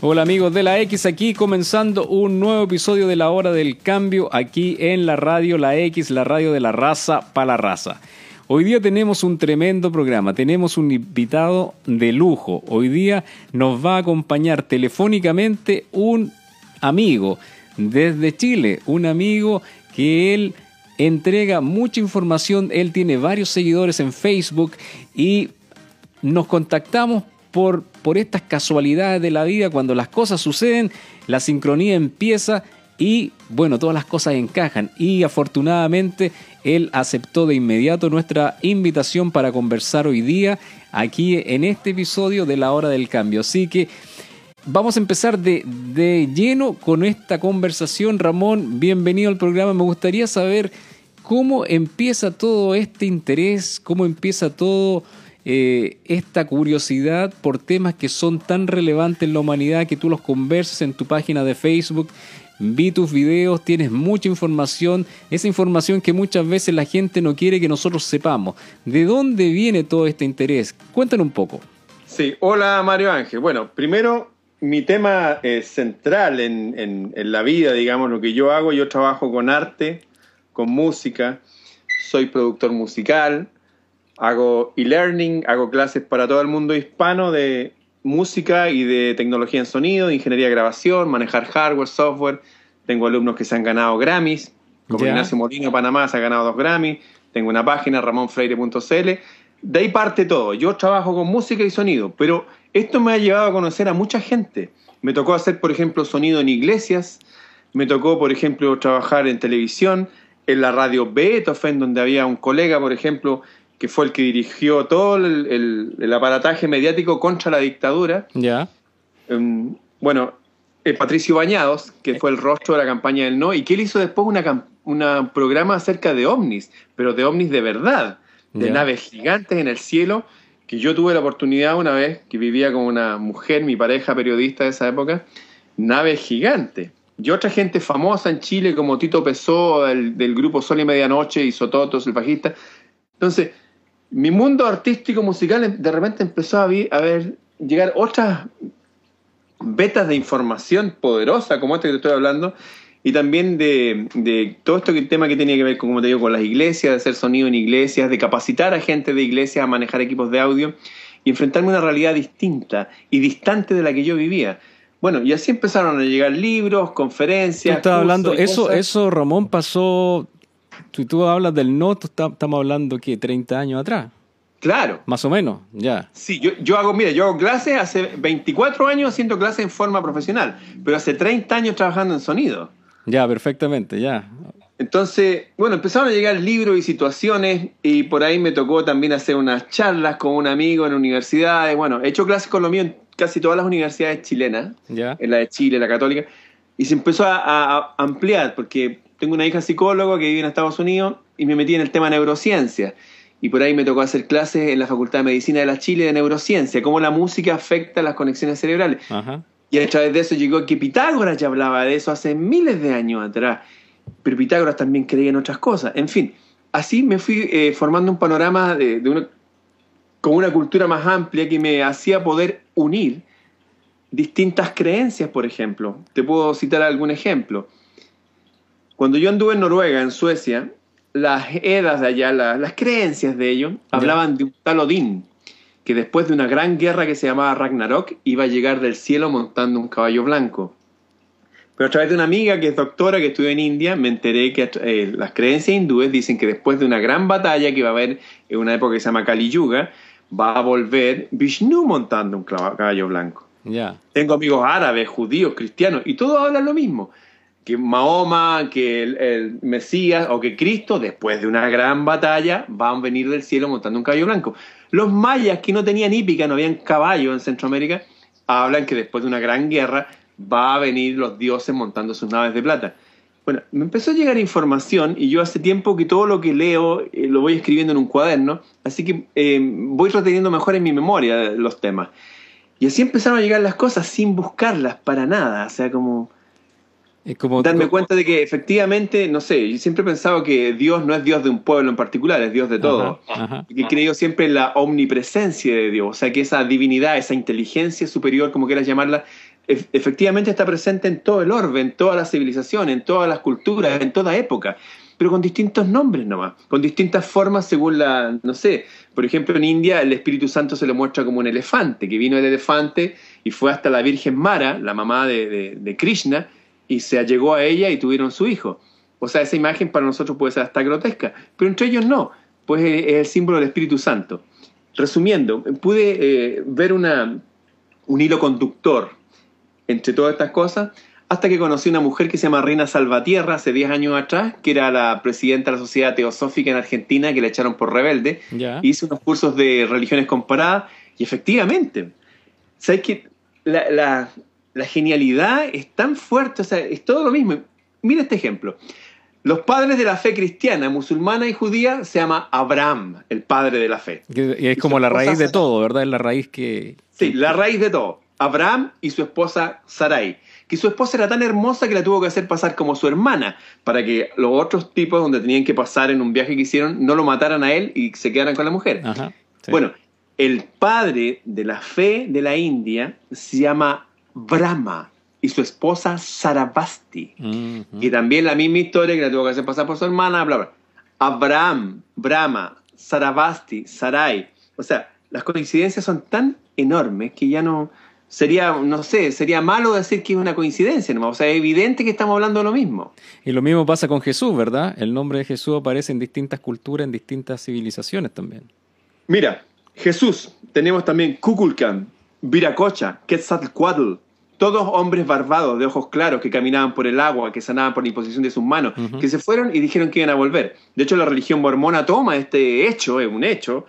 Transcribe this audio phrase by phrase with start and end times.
[0.00, 4.32] Hola amigos de la X, aquí comenzando un nuevo episodio de la hora del cambio
[4.32, 8.00] aquí en la radio La X, la radio de la raza para la raza.
[8.46, 12.62] Hoy día tenemos un tremendo programa, tenemos un invitado de lujo.
[12.68, 16.32] Hoy día nos va a acompañar telefónicamente un
[16.80, 17.40] amigo
[17.76, 19.62] desde Chile, un amigo
[19.96, 20.54] que él
[20.96, 24.76] entrega mucha información, él tiene varios seguidores en Facebook
[25.12, 25.48] y
[26.22, 30.90] nos contactamos por, por estas casualidades de la vida, cuando las cosas suceden,
[31.26, 32.64] la sincronía empieza
[32.96, 34.90] y bueno, todas las cosas encajan.
[34.98, 36.32] Y afortunadamente
[36.64, 40.58] él aceptó de inmediato nuestra invitación para conversar hoy día
[40.90, 43.40] aquí en este episodio de la hora del cambio.
[43.40, 43.88] Así que
[44.64, 48.18] vamos a empezar de, de lleno con esta conversación.
[48.18, 49.74] Ramón, bienvenido al programa.
[49.74, 50.72] Me gustaría saber
[51.22, 55.04] cómo empieza todo este interés, cómo empieza todo
[55.44, 60.20] eh, esta curiosidad por temas que son tan relevantes en la humanidad que tú los
[60.20, 62.08] conversas en tu página de Facebook.
[62.58, 67.60] Vi tus videos, tienes mucha información, esa información que muchas veces la gente no quiere
[67.60, 68.56] que nosotros sepamos.
[68.84, 70.74] ¿De dónde viene todo este interés?
[70.92, 71.60] Cuéntanos un poco.
[72.04, 73.38] Sí, hola Mario Ángel.
[73.38, 78.72] Bueno, primero mi tema eh, central en, en, la vida, digamos, lo que yo hago,
[78.72, 80.02] yo trabajo con arte,
[80.52, 81.40] con música,
[82.10, 83.48] soy productor musical,
[84.18, 89.66] hago e-learning, hago clases para todo el mundo hispano de música y de tecnología en
[89.66, 92.40] sonido, de ingeniería de grabación, manejar hardware, software.
[92.86, 94.52] Tengo alumnos que se han ganado Grammys,
[94.88, 96.98] como Ignacio Molino Panamá se ha ganado dos Grammys.
[97.32, 99.10] Tengo una página, ramonfreire.cl.
[99.60, 100.54] De ahí parte todo.
[100.54, 104.20] Yo trabajo con música y sonido, pero esto me ha llevado a conocer a mucha
[104.20, 104.70] gente.
[105.02, 107.18] Me tocó hacer, por ejemplo, sonido en iglesias,
[107.72, 110.08] me tocó, por ejemplo, trabajar en televisión,
[110.46, 113.42] en la radio Beethoven, donde había un colega, por ejemplo,
[113.78, 118.26] que fue el que dirigió todo el, aparataje mediático contra la dictadura.
[118.34, 118.68] Ya.
[119.28, 120.34] Em, bueno,
[120.84, 123.80] eh, Patricio Bañados, que fue el rostro de la campaña del no, y que él
[123.80, 124.26] hizo después
[124.84, 128.18] un programa acerca de ovnis, pero de ovnis de verdad,
[128.52, 130.24] de naves gigantes en el cielo,
[130.66, 134.64] que yo tuve la oportunidad una vez, que vivía con una mujer, mi pareja periodista
[134.64, 135.24] de esa época,
[135.76, 136.90] naves gigantes.
[137.20, 141.44] Y otra gente famosa en Chile como Tito Pesó, del, del grupo Sol y Medianoche,
[141.44, 142.54] y Sototos, el bajista.
[143.14, 143.50] Entonces,
[144.10, 148.46] mi mundo artístico musical de repente empezó a, ver llegar otras
[149.60, 152.54] vetas de información poderosa como este que te estoy hablando
[153.02, 156.20] y también de, todo esto que tema que tenía que ver con, como te digo,
[156.20, 159.66] con las iglesias, de hacer sonido en iglesias, de capacitar a gente de iglesias a
[159.66, 160.74] manejar equipos de audio
[161.24, 164.58] y enfrentarme a una realidad distinta y distante de la que yo vivía.
[165.00, 167.76] Bueno, y así empezaron a llegar libros, conferencias.
[167.76, 170.28] Estaba hablando, eso, eso Ramón pasó
[170.92, 174.08] si tú hablas del no, estamos hablando que 30 años atrás.
[174.60, 175.00] Claro.
[175.06, 176.08] Más o menos, ya.
[176.12, 180.02] Sí, yo, yo hago, mira, yo hago clases hace 24 años haciendo clases en forma
[180.02, 182.70] profesional, pero hace 30 años trabajando en sonido.
[183.06, 184.28] Ya, perfectamente, ya.
[184.78, 189.36] Entonces, bueno, empezaron a llegar libros y situaciones y por ahí me tocó también hacer
[189.36, 191.76] unas charlas con un amigo en universidades.
[191.76, 195.16] Bueno, he hecho clases con lo mío en casi todas las universidades chilenas, ya.
[195.18, 196.28] en la de Chile, la católica,
[196.76, 201.16] y se empezó a ampliar porque tengo una hija psicóloga que vive en Estados Unidos
[201.36, 202.94] y me metí en el tema neurociencia.
[203.40, 206.04] Y por ahí me tocó hacer clases en la Facultad de Medicina de la Chile
[206.04, 208.98] de neurociencia, cómo la música afecta las conexiones cerebrales.
[209.70, 212.94] Y a través de eso llegó que Pitágoras ya hablaba de eso hace miles de
[212.94, 213.60] años atrás.
[214.22, 215.92] Pero Pitágoras también creía en otras cosas.
[215.94, 216.34] En fin,
[216.72, 219.28] así me fui eh, formando un panorama de, de una,
[220.20, 223.22] con una cultura más amplia que me hacía poder unir
[224.10, 225.98] distintas creencias, por ejemplo.
[226.12, 227.68] Te puedo citar algún ejemplo.
[228.98, 230.72] Cuando yo anduve en Noruega, en Suecia,
[231.12, 235.24] las edas de allá, las, creencias de ellos, hablaban de un tal Odín,
[235.84, 239.30] que después de una gran guerra que se llamaba Ragnarok, iba a llegar del cielo
[239.30, 240.74] montando un caballo blanco.
[241.76, 244.52] Pero a través de una amiga que es doctora que estudió en India, me enteré
[244.52, 247.92] que eh, las creencias hindúes dicen que después de una gran batalla que va a
[247.92, 248.18] haber
[248.48, 249.92] en una época que se llama Kali Yuga,
[250.28, 253.46] va a volver Vishnu montando un caballo blanco.
[254.12, 257.12] Tengo amigos árabes, judíos, cristianos, y todos hablan lo mismo
[257.68, 263.00] que Mahoma, que el, Mesías o que Cristo, después de una gran batalla, van a
[263.00, 264.54] venir del cielo montando un caballo blanco.
[264.90, 268.00] Los mayas, que no tenían hípica, no habían caballo en Centroamérica,
[268.46, 270.08] hablan que después de una gran guerra
[270.40, 272.94] va a venir los dioses montando sus naves de plata.
[273.44, 277.02] Bueno, me empezó a llegar información y yo hace tiempo que todo lo que leo
[277.12, 280.94] eh, lo voy escribiendo en un cuaderno, así que eh, voy reteniendo mejor en mi
[280.94, 282.08] memoria los temas.
[282.78, 286.30] Y así empezaron a llegar las cosas sin buscarlas para nada, o sea, como
[287.36, 291.14] como, darme cuenta de que efectivamente, no sé, yo siempre he pensado que Dios no
[291.14, 293.20] es Dios de un pueblo en particular, es Dios de todo.
[293.68, 297.16] Y que he creído siempre en la omnipresencia de Dios, o sea, que esa divinidad,
[297.18, 299.24] esa inteligencia superior, como quieras llamarla,
[299.68, 304.00] efectivamente está presente en todo el orbe, en toda la civilización, en todas las culturas,
[304.00, 304.78] en toda época,
[305.18, 309.64] pero con distintos nombres nomás, con distintas formas según la, no sé, por ejemplo en
[309.64, 313.50] India el Espíritu Santo se le muestra como un elefante, que vino el elefante y
[313.50, 316.48] fue hasta la Virgen Mara, la mamá de, Krishna,
[316.88, 318.80] y se allegó a ella y tuvieron su hijo.
[319.20, 322.32] O sea, esa imagen para nosotros puede ser hasta grotesca, pero entre ellos no,
[322.66, 324.42] pues es el símbolo del Espíritu Santo.
[324.94, 327.38] Resumiendo, pude eh, ver una,
[328.06, 329.10] un hilo conductor
[329.86, 330.90] entre todas estas cosas,
[331.28, 334.70] hasta que conocí una mujer que se llama Reina Salvatierra hace 10 años atrás, que
[334.70, 338.40] era la presidenta de la Sociedad Teosófica en Argentina, que le echaron por rebelde.
[338.82, 340.84] Hice unos cursos de religiones comparadas
[341.18, 342.12] y efectivamente,
[342.78, 343.02] ¿sabes?
[343.64, 344.30] La, la,
[344.78, 347.58] la, genialidad es tan fuerte, o sea, es todo lo mismo.
[348.02, 348.76] Mira este ejemplo.
[349.42, 353.88] Los padres de la fe cristiana, musulmana y judía se llama Abraham, el padre de
[353.88, 354.22] la fe.
[354.34, 356.02] Y es como la raíz de todo, ¿verdad?
[356.02, 356.96] Es la raíz que...
[357.10, 358.20] Sí, la raíz de todo.
[358.38, 360.38] Abraham y su esposa Sarai.
[360.66, 363.56] Que su esposa era tan hermosa que la tuvo que hacer pasar como su hermana,
[363.84, 367.14] para que los otros tipos donde tenían que pasar en un viaje que hicieron no
[367.14, 369.02] lo mataran a él y se quedaran con la mujer.
[369.68, 369.92] Bueno,
[370.36, 374.07] el padre de la fe de la India se llama
[374.46, 377.34] Brahma y su esposa Sarabasti.
[378.00, 380.56] Y también la misma historia que la tuvo que hacer pasar por su hermana, bla,
[380.56, 380.72] bla.
[381.18, 384.50] Abraham, Brahma, Sarabasti, Sarai.
[384.76, 387.90] O sea, las coincidencias son tan enormes que ya no,
[388.28, 391.28] sería, no sé, sería malo decir que es una coincidencia, ¿no?
[391.28, 393.12] o sea, es evidente que estamos hablando de lo mismo.
[393.44, 394.94] Y lo mismo pasa con Jesús, ¿verdad?
[394.98, 398.70] El nombre de Jesús aparece en distintas culturas, en distintas civilizaciones también.
[399.26, 399.64] Mira,
[399.94, 402.06] Jesús, tenemos también Kukulkan,
[402.40, 404.14] Viracocha, Quetzalcoatl,
[404.58, 408.08] todos hombres barbados de ojos claros que caminaban por el agua, que sanaban por la
[408.08, 410.76] imposición de sus manos, que se fueron y dijeron que iban a volver.
[410.96, 413.86] De hecho, la religión mormona toma este hecho, es un hecho,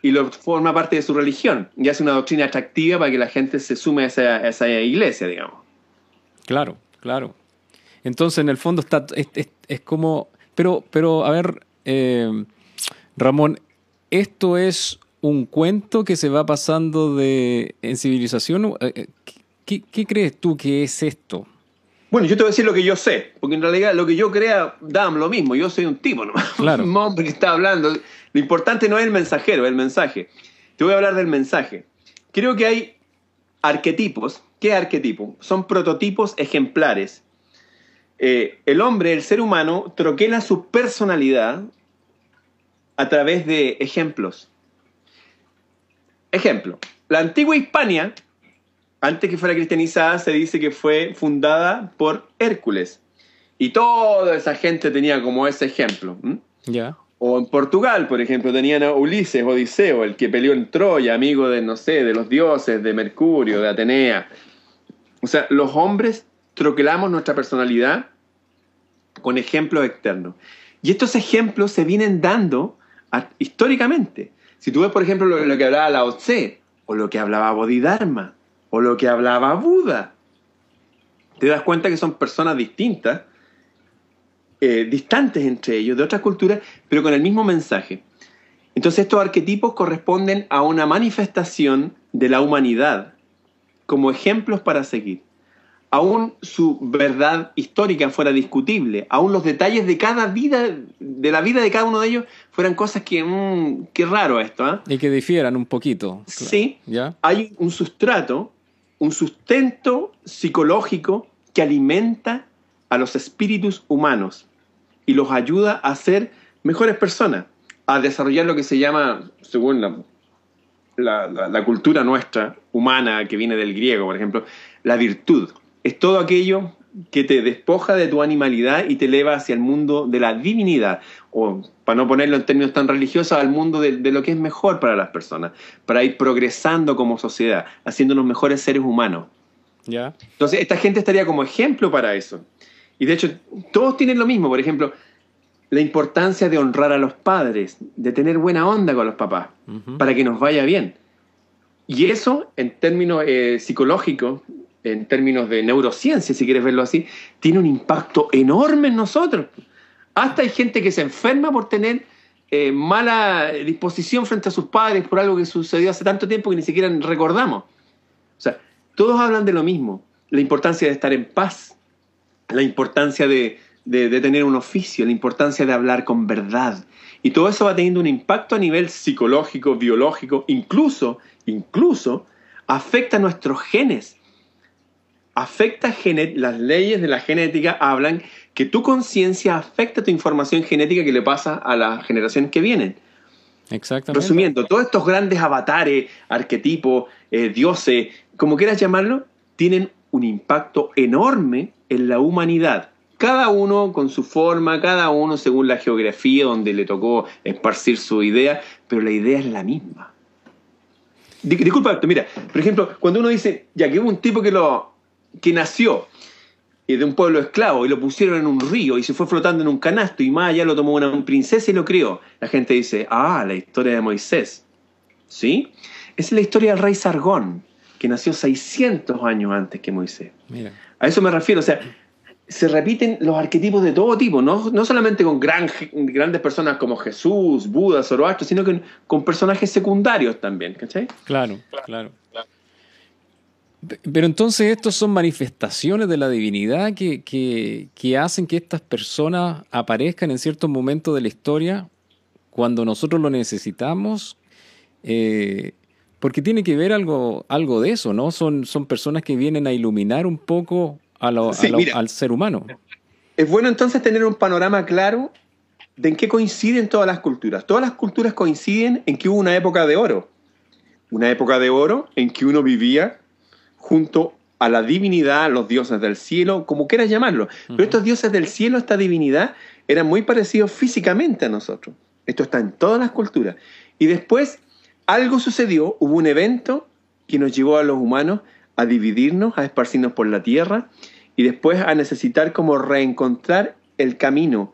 [0.00, 3.26] y lo forma parte de su religión y hace una doctrina atractiva para que la
[3.26, 5.54] gente se sume a esa, iglesia, digamos.
[6.46, 7.34] Claro, claro.
[8.04, 12.44] Entonces, en el fondo está es, como, pero, pero a ver, eh,
[13.16, 13.58] Ramón,
[14.10, 18.76] esto es un cuento que se va pasando de en civilización.
[19.64, 21.46] ¿Qué, qué crees tú que es esto?
[22.10, 24.14] Bueno, yo te voy a decir lo que yo sé, porque en realidad lo que
[24.14, 25.56] yo crea da lo mismo.
[25.56, 26.32] Yo soy un tipo, ¿no?
[26.56, 26.84] Claro.
[26.84, 27.92] un hombre que está hablando.
[28.32, 30.28] Lo importante no es el mensajero, es el mensaje.
[30.76, 31.86] Te voy a hablar del mensaje.
[32.30, 32.96] Creo que hay
[33.62, 34.44] arquetipos.
[34.60, 35.36] ¿Qué arquetipo?
[35.40, 37.24] Son prototipos ejemplares.
[38.18, 41.64] Eh, el hombre, el ser humano, troquela su personalidad
[42.96, 44.48] a través de ejemplos.
[46.30, 46.78] Ejemplo,
[47.08, 48.14] la antigua Hispania,
[49.04, 53.00] antes que fuera cristianizada, se dice que fue fundada por Hércules.
[53.58, 56.16] Y toda esa gente tenía como ese ejemplo.
[56.64, 56.96] Ya.
[57.18, 61.50] O en Portugal, por ejemplo, tenían a Ulises, Odiseo, el que peleó en Troya, amigo
[61.50, 64.26] de, no sé, de los dioses, de Mercurio, de Atenea.
[65.20, 66.24] O sea, los hombres
[66.54, 68.06] troquelamos nuestra personalidad
[69.20, 70.34] con ejemplos externos.
[70.80, 72.78] Y estos ejemplos se vienen dando
[73.38, 74.32] históricamente.
[74.58, 78.34] Si tú ves, por ejemplo, lo, que hablaba Lao Tse, o lo que hablaba Bodhidharma,
[78.74, 80.14] o lo que hablaba Buda,
[81.38, 83.20] te das cuenta que son personas distintas
[84.60, 88.02] eh, distantes entre ellos, de otras culturas, pero con el mismo mensaje.
[88.74, 93.14] Entonces estos arquetipos corresponden a una manifestación de la humanidad
[93.86, 95.22] como ejemplos para seguir.
[95.92, 101.62] Aún su verdad histórica fuera discutible, aún los detalles de cada vida, de la vida
[101.62, 104.66] de cada uno de ellos, fueran cosas que, mmm, qué raro esto.
[104.66, 104.80] ¿eh?
[104.88, 106.24] Y que difieran un poquito.
[106.26, 107.14] Sí, ¿Ya?
[107.22, 108.53] hay un sustrato,
[108.98, 112.46] un sustento psicológico que alimenta
[112.88, 114.48] a los espíritus humanos
[115.06, 116.32] y los ayuda a ser
[116.62, 117.46] mejores personas,
[117.86, 119.80] a desarrollar lo que se llama, según
[120.96, 124.44] la, cultura nuestra, humana, que viene del griego, por ejemplo,
[124.82, 125.50] la virtud.
[125.82, 126.72] Es todo aquello
[127.10, 131.00] que te despoja de tu animalidad y te eleva hacia el mundo de la divinidad,
[131.32, 134.36] o para no ponerlo en términos tan religiosos, al mundo de, de, lo que es
[134.36, 135.52] mejor para las personas,
[135.86, 139.26] para ir progresando como sociedad, haciéndonos mejores seres humanos.
[139.86, 140.14] ¿Ya?
[140.32, 142.44] Entonces, esta gente estaría como ejemplo para eso.
[142.98, 143.30] Y de hecho,
[143.72, 144.48] todos tienen lo mismo.
[144.48, 144.92] Por ejemplo,
[145.70, 149.48] la importancia de honrar a los padres, de tener buena onda con los papás,
[149.98, 150.94] para que nos vaya bien.
[151.86, 154.40] Y eso, en términos eh, psicológicos,
[154.84, 157.06] en términos de neurociencia, si quieres verlo así,
[157.40, 159.46] tiene un impacto enorme en nosotros.
[160.14, 162.04] Hasta hay gente que se enferma por tener
[162.50, 166.56] eh, mala disposición frente a sus padres por algo que sucedió hace tanto tiempo que
[166.56, 167.64] ni siquiera recordamos.
[167.64, 168.60] O sea,
[168.94, 171.76] todos hablan de lo mismo, la importancia de estar en paz,
[172.48, 173.58] la importancia de,
[173.90, 176.84] tener un oficio, la importancia de hablar con verdad.
[177.22, 182.26] Y todo eso va teniendo un impacto a nivel psicológico, biológico, incluso, incluso
[182.66, 184.16] afecta a nuestros genes.
[185.34, 185.94] Afecta
[186.36, 188.22] las leyes de la genética hablan
[188.54, 192.96] que tu conciencia afecta tu información genética que le pasa a las generaciones que vienen.
[193.70, 194.20] Exactamente.
[194.20, 199.26] Resumiendo, todos estos grandes avatares, arquetipos, eh, dioses, como quieras llamarlo,
[199.56, 202.90] tienen un impacto enorme en la humanidad.
[203.18, 208.22] Cada uno con su forma, cada uno según la geografía donde le tocó esparcir su
[208.22, 210.12] idea, pero la idea es la misma.
[211.42, 214.93] Disculpa, mira, por ejemplo, cuando uno dice, ya que hubo un tipo que, lo,
[215.40, 216.06] que nació
[216.86, 219.68] de un pueblo esclavo y lo pusieron en un río y se fue flotando en
[219.68, 222.20] un canasto y más allá lo tomó una princesa y lo crió.
[222.40, 224.64] La gente dice, ah, la historia de Moisés.
[225.28, 225.72] ¿Sí?
[226.16, 227.62] Esa es la historia del rey Sargón,
[227.98, 230.30] que nació 600 años antes que Moisés.
[230.48, 230.72] Mira.
[230.98, 231.80] A eso me refiero, o sea,
[232.46, 236.96] se repiten los arquetipos de todo tipo, no, no solamente con gran, grandes personas como
[236.96, 241.08] Jesús, Buda, Zoroastro, sino que con personajes secundarios también, ¿cachai?
[241.24, 242.10] Claro, claro.
[244.12, 250.30] Pero entonces estos son manifestaciones de la divinidad que, que, hacen que estas personas aparezcan
[250.30, 251.88] en ciertos momentos de la historia
[252.50, 254.36] cuando nosotros lo necesitamos,
[255.02, 255.72] eh,
[256.20, 258.30] porque tiene que ver algo, algo de eso, ¿no?
[258.30, 262.66] Son, son personas que vienen a iluminar un poco al ser humano.
[263.36, 265.32] Es bueno entonces tener un panorama claro
[265.96, 267.66] de en qué coinciden todas las culturas.
[267.66, 270.28] Todas las culturas coinciden en que hubo una época de oro.
[271.10, 273.20] Una época de oro en que uno vivía
[273.84, 277.48] junto a la divinidad, los dioses del cielo, como quieras llamarlo.
[277.68, 279.56] Pero estos dioses del cielo, esta divinidad,
[279.88, 281.94] eran muy parecidos físicamente a nosotros.
[282.24, 283.56] Esto está en todas las culturas.
[283.98, 284.58] Y después
[285.06, 286.88] algo sucedió, hubo un evento
[287.26, 288.40] que nos llevó a los humanos
[288.76, 290.88] a dividirnos, a esparcirnos por la tierra
[291.36, 294.72] y después a necesitar como reencontrar el camino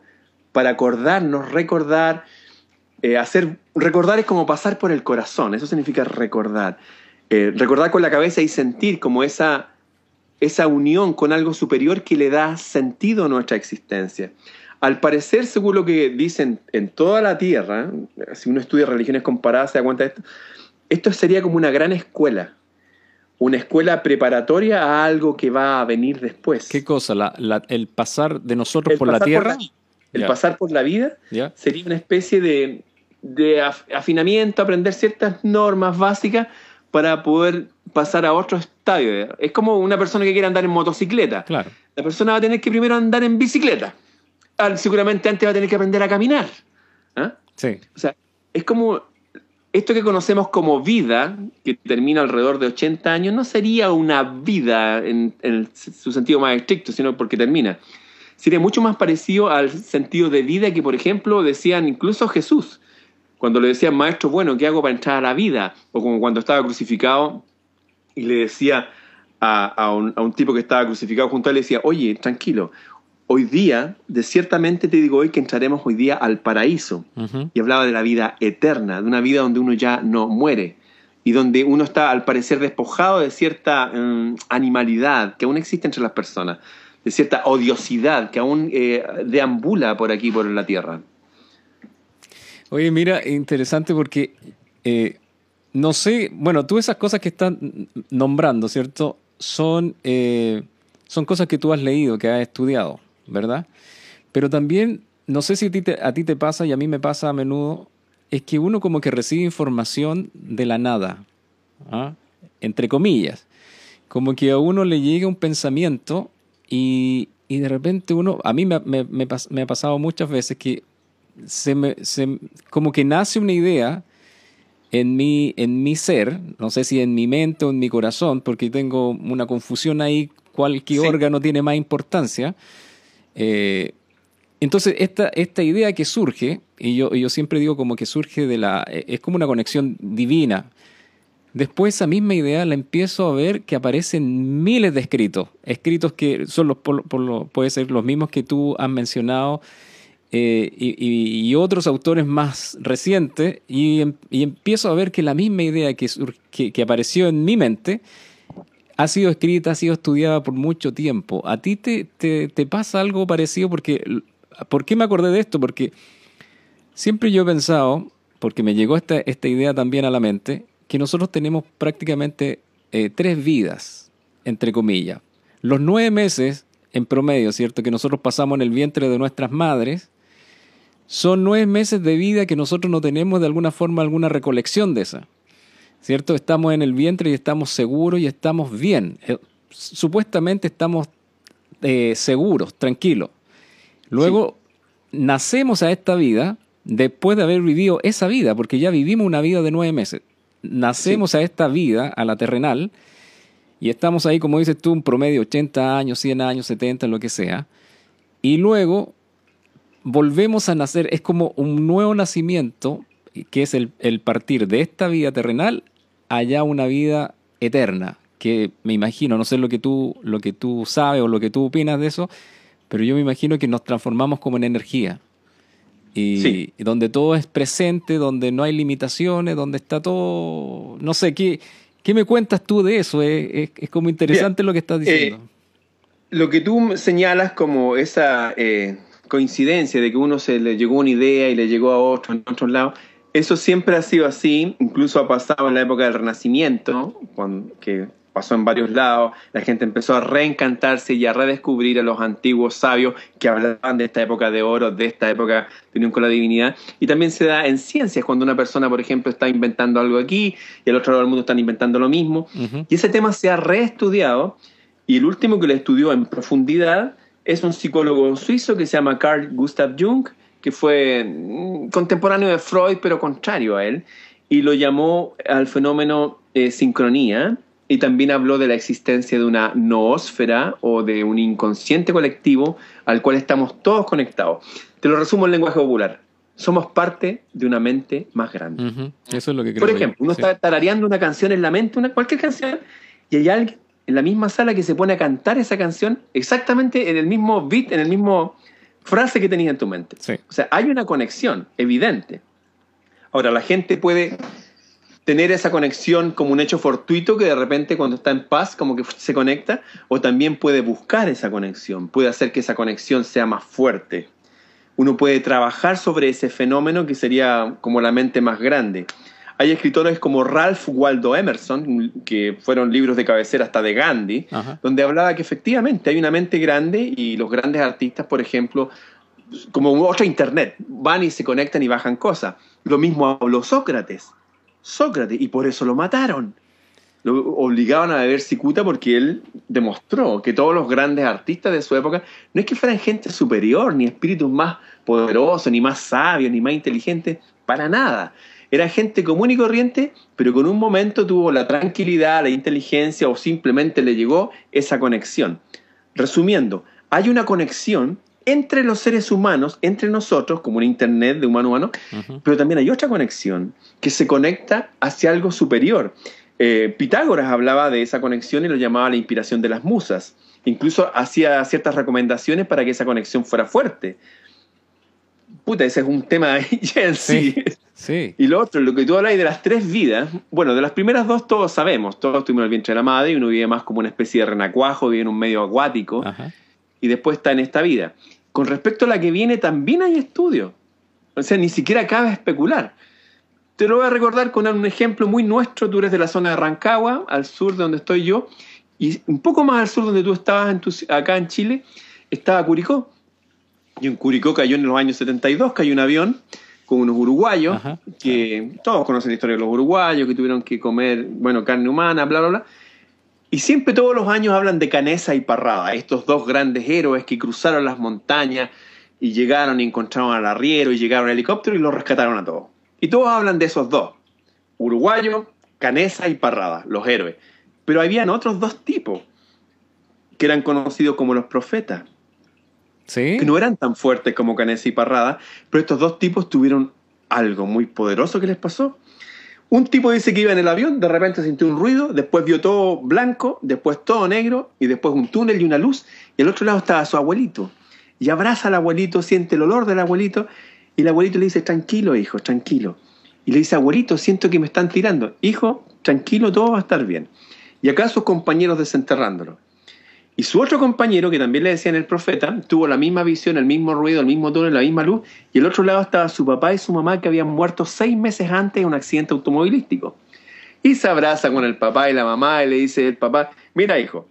[0.53, 2.23] para acordarnos, recordar,
[3.01, 6.77] eh, hacer, recordar es como pasar por el corazón, eso significa recordar.
[7.33, 9.69] Eh, recordar con la cabeza y sentir como esa,
[10.41, 14.33] esa unión con algo superior que le da sentido a nuestra existencia.
[14.81, 17.89] Al parecer, según lo que dicen en toda la Tierra,
[18.33, 20.23] si uno estudia religiones comparadas se da cuenta de esto,
[20.89, 22.53] esto sería como una gran escuela,
[23.37, 26.67] una escuela preparatoria a algo que va a venir después.
[26.67, 27.13] ¿Qué cosa?
[27.69, 29.57] ¿El pasar de nosotros por la tierra?
[30.11, 31.13] el pasar por la vida
[31.55, 33.61] sería una especie de,
[33.95, 36.49] afinamiento, aprender ciertas normas básicas
[36.91, 39.35] para poder pasar a otro estadio.
[39.39, 41.43] Es como una persona que quiere andar en motocicleta.
[41.43, 41.71] Claro.
[41.95, 43.93] La persona va a tener que primero andar en bicicleta.
[44.75, 46.47] Seguramente antes va a tener que aprender a caminar.
[47.15, 47.33] ¿ah?
[47.55, 47.79] Sí.
[47.95, 48.15] O sea,
[48.53, 49.01] es como
[49.73, 55.05] esto que conocemos como vida, que termina alrededor de 80 años, no sería una vida
[55.05, 55.33] en,
[55.73, 57.79] su sentido más estricto, sino porque termina.
[58.35, 62.81] Sería mucho más parecido al sentido de vida que, por ejemplo, decían incluso Jesús,
[63.41, 65.73] cuando le decían, maestro, bueno, ¿qué hago para entrar a la vida?
[65.93, 67.43] O como cuando estaba crucificado
[68.13, 68.91] y le decía
[69.39, 72.69] a, un, a un tipo que estaba crucificado junto a él, le decía, oye, tranquilo,
[73.25, 77.03] hoy día, de ciertamente te digo hoy que entraremos hoy día al paraíso.
[77.51, 80.77] Y hablaba de la vida eterna, de una vida donde uno ya no muere
[81.23, 86.03] y donde uno está al parecer despojado de cierta mm, animalidad que aún existe entre
[86.03, 86.59] las personas,
[87.03, 91.01] de cierta odiosidad que aún eh, deambula por aquí, por la tierra.
[92.71, 94.33] Oye, mira, interesante porque
[94.83, 95.17] eh,
[95.73, 97.53] no sé, bueno, tú esas cosas que estás
[98.09, 99.17] nombrando, ¿cierto?
[99.37, 100.63] Son, eh,
[101.07, 102.99] son cosas que tú has leído, que has estudiado.
[103.31, 103.65] ¿verdad?
[104.31, 106.87] Pero también, no sé si a ti, te, a ti te pasa y a mí
[106.87, 107.87] me pasa a menudo,
[108.29, 111.23] es que uno como que recibe información de la nada,
[111.91, 112.13] ¿ah?
[112.59, 113.45] entre comillas,
[114.07, 116.29] como que a uno le llega un pensamiento
[116.69, 120.83] y, y de repente uno, a mí me, ha pasado muchas veces que
[121.45, 124.03] se me, se, como que nace una idea
[124.91, 128.41] en mi, en mi ser, no sé si en mi mente o en mi corazón,
[128.41, 132.55] porque tengo una confusión ahí, cualquier órgano tiene más importancia,
[133.35, 133.93] eh,
[134.61, 138.59] entonces, esta, esta idea que surge, y yo, yo siempre digo como que surge de
[138.59, 138.85] la.
[138.87, 140.69] es como una conexión divina.
[141.53, 146.45] Después esa misma idea la empiezo a ver que aparecen miles de escritos, escritos que
[146.45, 147.03] son los, por,
[147.49, 149.61] puede ser los mismos que tú has mencionado
[150.33, 155.63] eh, y, otros autores más recientes y, em, y, empiezo a ver que la misma
[155.63, 156.07] idea que,
[156.49, 158.01] que, que apareció en mi mente
[159.01, 161.41] ha sido escrita, ha sido estudiada por mucho tiempo.
[161.45, 163.69] ¿A ti te, te, pasa algo parecido?
[163.69, 164.03] Porque,
[164.69, 165.59] ¿Por qué me acordé de esto?
[165.59, 165.91] Porque
[166.93, 170.99] siempre yo he pensado, porque me llegó esta, esta idea también a la mente, que
[170.99, 172.59] nosotros tenemos prácticamente
[172.91, 174.11] eh, tres vidas,
[174.45, 175.19] entre comillas.
[175.61, 177.83] Los nueve meses en promedio, ¿cierto?
[177.83, 180.09] Que nosotros pasamos en el vientre de nuestras madres,
[181.11, 185.01] son nueve meses de vida que nosotros no tenemos de alguna forma alguna recolección de
[185.01, 185.27] esa.
[186.01, 186.35] ¿cierto?
[186.35, 189.19] Estamos en el vientre y estamos seguros y estamos bien.
[189.27, 189.37] Eh,
[189.69, 191.09] supuestamente estamos
[191.81, 193.29] eh, seguros, tranquilos.
[194.09, 194.57] Luego
[195.11, 199.61] nacemos a esta vida después de haber vivido esa vida, porque ya vivimos una vida
[199.61, 200.21] de nueve meses.
[200.61, 202.89] Nacemos a esta vida, a la terrenal,
[203.81, 207.27] y estamos ahí, como dices tú, un promedio 80 años, 100 años, 70, lo que
[207.27, 207.67] sea.
[208.41, 209.13] Y luego
[210.03, 213.05] volvemos a nacer, es como un nuevo nacimiento,
[213.49, 215.83] que es el, el partir de esta vida terrenal
[216.29, 220.83] allá una vida eterna, que me imagino, no sé lo que tú, lo que tú
[220.85, 222.29] sabes o lo que tú opinas de eso,
[222.87, 225.19] pero yo me imagino que nos transformamos como en energía.
[226.13, 231.61] Y, donde todo es presente, donde no hay limitaciones, donde está todo, no sé, ¿qué,
[232.03, 233.21] qué me cuentas tú de eso?
[233.21, 235.37] Es, es, como interesante lo que estás diciendo.
[235.37, 235.47] Eh,
[236.31, 238.97] lo que tú señalas como esa eh,
[239.31, 242.43] coincidencia de que uno se le llegó una idea y le llegó a otro en
[242.45, 242.99] otros lados,
[243.31, 248.09] eso siempre ha sido así, incluso ha pasado en la época del Renacimiento, cuando, que
[248.33, 252.73] pasó en varios lados, la gente empezó a reencantarse y a redescubrir a los antiguos
[252.73, 256.29] sabios que hablaban de esta época de oro, de esta época de unión con la
[256.29, 256.75] divinidad.
[256.99, 260.55] Y también se da en ciencias, cuando una persona, por ejemplo, está inventando algo aquí
[260.83, 262.49] y el otro lado del mundo están inventando lo mismo.
[262.89, 264.57] Y ese tema se ha reestudiado
[265.07, 269.17] y el último que lo estudió en profundidad es un psicólogo suizo que se llama
[269.19, 270.27] Carl Gustav Jung,
[270.61, 274.03] que fue mm, contemporáneo de Freud, pero contrario a él,
[274.49, 277.57] y lo llamó al fenómeno eh, sincronía,
[277.87, 283.21] y también habló de la existencia de una noósfera o de un inconsciente colectivo al
[283.21, 284.63] cual estamos todos conectados.
[285.01, 286.21] Te lo resumo en lenguaje popular.
[286.55, 289.11] Somos parte de una mente más grande.
[289.29, 289.85] Eso es lo que creo.
[289.85, 292.79] Por ejemplo, uno está tarareando una canción en la mente, una, cualquier canción,
[293.29, 293.77] y hay alguien
[294.11, 297.67] en la misma sala que se pone a cantar esa canción exactamente en el mismo
[297.67, 298.57] beat, en el mismo
[299.03, 300.17] frase que tenías en tu mente.
[300.49, 302.41] O sea, hay una conexión evidente.
[303.31, 304.37] Ahora, la gente puede
[305.23, 308.97] tener esa conexión como un hecho fortuito que de repente cuando está en paz como
[308.97, 313.45] que se conecta, o también puede buscar esa conexión, puede hacer que esa conexión sea
[313.45, 314.27] más fuerte.
[314.97, 319.05] Uno puede trabajar sobre ese fenómeno que sería como la mente más grande.
[319.61, 324.47] Hay escritores como Ralph Waldo Emerson, que fueron libros de cabecera hasta de Gandhi,
[324.81, 328.89] donde hablaba que efectivamente hay una mente grande y los grandes artistas, por ejemplo,
[329.71, 332.55] como otro internet, van y se conectan y bajan cosas.
[332.85, 334.31] Lo mismo habló Sócrates
[334.81, 336.55] Sócrates y por eso lo mataron.
[337.21, 341.95] Lo obligaban a beber cicuta porque él demostró que todos los grandes artistas de su
[341.95, 342.23] época
[342.55, 346.73] no es que fueran gente superior, ni espíritus más poderosos, ni más sabios, ni más
[346.73, 348.33] inteligentes, para nada.
[348.71, 353.35] Era gente común y corriente, pero con un momento tuvo la tranquilidad, la inteligencia o
[353.35, 355.59] simplemente le llegó esa conexión.
[356.15, 361.67] Resumiendo, hay una conexión entre los seres humanos, entre nosotros, como un Internet de humano
[361.67, 361.91] a humano,
[362.43, 366.15] pero también hay otra conexión que se conecta hacia algo superior.
[366.57, 370.35] Eh, Pitágoras hablaba de esa conexión y lo llamaba la inspiración de las musas.
[370.63, 374.17] Incluso hacía ciertas recomendaciones para que esa conexión fuera fuerte.
[375.65, 376.57] Puta, ese es un tema
[376.95, 377.55] en sí.
[378.01, 378.35] Sí.
[378.37, 381.27] Y lo otro, lo que tú hablas de las tres vidas, bueno, de las primeras
[381.27, 383.99] dos todos sabemos, todos tuvimos el vientre de la madre y uno vive más como
[383.99, 386.25] una especie de renacuajo, vive en un medio acuático.
[386.25, 386.51] Ajá
[387.01, 388.13] y después está en esta vida.
[388.53, 390.71] Con respecto a la que viene, también hay estudios.
[391.35, 392.93] O sea, ni siquiera cabe especular.
[393.75, 395.89] Te lo voy a recordar con un ejemplo muy nuestro.
[395.89, 398.47] Tú eres de la zona de Rancagua, al sur de donde estoy yo,
[398.99, 400.75] y un poco más al sur donde tú estabas
[401.09, 401.83] acá en Chile,
[402.29, 403.09] estaba Curicó.
[403.99, 406.41] Y en Curicó cayó en los años 72, cayó un avión
[406.91, 407.81] con unos uruguayos,
[408.21, 412.25] que todos conocen la historia de los uruguayos, que tuvieron que comer, bueno, carne humana,
[412.25, 412.65] bla, bla, bla.
[413.49, 417.39] Y siempre todos los años hablan de Canesa y Parrada, estos dos grandes héroes que
[417.39, 418.71] cruzaron las montañas
[419.21, 422.63] y llegaron y encontraron al arriero y llegaron al helicóptero y lo rescataron a todos.
[422.99, 424.11] Y todos hablan de esos dos,
[424.77, 425.49] uruguayo,
[425.79, 427.37] Canesa y Parrada, los héroes.
[427.85, 429.21] Pero habían otros dos tipos
[430.37, 432.03] que eran conocidos como los profetas.
[433.37, 436.91] Que no eran tan fuertes como Canesa y Parrada, pero estos dos tipos tuvieron
[437.29, 438.97] algo muy poderoso que les pasó.
[439.69, 442.59] Un tipo dice que iba en el avión, de repente sintió un ruido, después vio
[442.59, 446.65] todo blanco, después todo negro, y después un túnel y una luz, y al otro
[446.65, 447.71] lado estaba su abuelito.
[448.19, 450.47] Y abraza al abuelito, siente el olor del abuelito,
[450.97, 452.97] y el abuelito le dice, tranquilo, hijo, tranquilo.
[453.45, 455.35] Y le dice, abuelito, siento que me están tirando.
[455.41, 457.29] Hijo, tranquilo, todo va a estar bien.
[457.81, 459.57] Y acá sus compañeros desenterrándolo.
[460.35, 463.65] Y su otro compañero, que también le decían el profeta, tuvo la misma visión, el
[463.65, 466.73] mismo ruido, el mismo tono, la misma luz, y al otro lado estaba su papá
[466.73, 470.15] y su mamá que habían muerto seis meses antes en un accidente automovilístico.
[470.83, 473.99] Y se abraza con el papá y la mamá y le dice el papá, mira
[473.99, 474.27] hijo,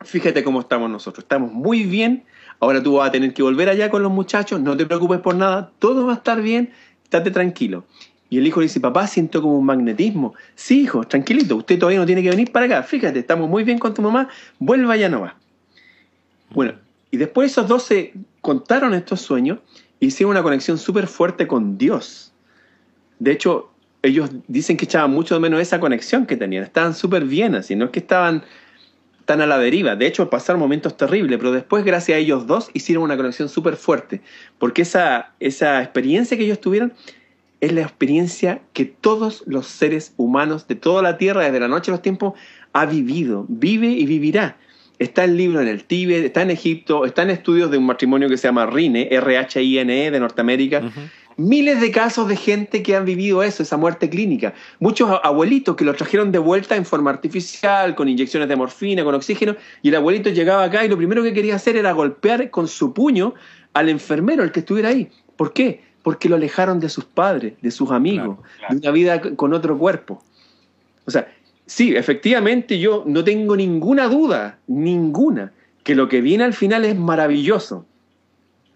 [0.00, 2.24] fíjate cómo estamos nosotros, estamos muy bien,
[2.58, 5.36] ahora tú vas a tener que volver allá con los muchachos, no te preocupes por
[5.36, 6.72] nada, todo va a estar bien,
[7.04, 7.84] estate tranquilo.
[8.28, 10.34] Y el hijo le dice, papá, siento como un magnetismo.
[10.54, 12.82] Sí, hijo, tranquilito, usted todavía no tiene que venir para acá.
[12.82, 15.36] Fíjate, estamos muy bien con tu mamá, vuelva ya no va.
[16.50, 16.74] Bueno,
[17.10, 19.58] y después esos dos se contaron estos sueños
[20.00, 22.32] y hicieron una conexión súper fuerte con Dios.
[23.18, 23.70] De hecho,
[24.02, 26.64] ellos dicen que echaban mucho menos esa conexión que tenían.
[26.64, 28.44] Estaban súper bien así, no es que estaban
[29.24, 29.96] tan a la deriva.
[29.96, 33.76] De hecho, pasaron momentos terribles, pero después, gracias a ellos dos, hicieron una conexión súper
[33.76, 34.22] fuerte.
[34.58, 36.94] Porque esa, esa experiencia que ellos tuvieron
[37.66, 41.90] es la experiencia que todos los seres humanos de toda la Tierra, desde la noche
[41.90, 42.34] a los tiempos,
[42.72, 44.56] ha vivido, vive y vivirá.
[44.98, 48.28] Está el libro en el Tíbet, está en Egipto, está en estudios de un matrimonio
[48.28, 50.90] que se llama RINE, R-H-I-N-E, de Norteamérica.
[51.36, 54.54] Miles de casos de gente que han vivido eso, esa muerte clínica.
[54.80, 59.14] Muchos abuelitos que lo trajeron de vuelta en forma artificial, con inyecciones de morfina, con
[59.14, 62.66] oxígeno, y el abuelito llegaba acá y lo primero que quería hacer era golpear con
[62.68, 63.34] su puño
[63.74, 65.10] al enfermero, el que estuviera ahí.
[65.36, 65.85] ¿Por qué?
[66.06, 68.38] Porque lo alejaron de sus padres, de sus amigos,
[68.70, 70.22] de una vida con otro cuerpo.
[71.04, 71.26] O sea,
[71.66, 76.94] sí, efectivamente yo no tengo ninguna duda, ninguna, que lo que viene al final es
[76.94, 77.86] maravilloso.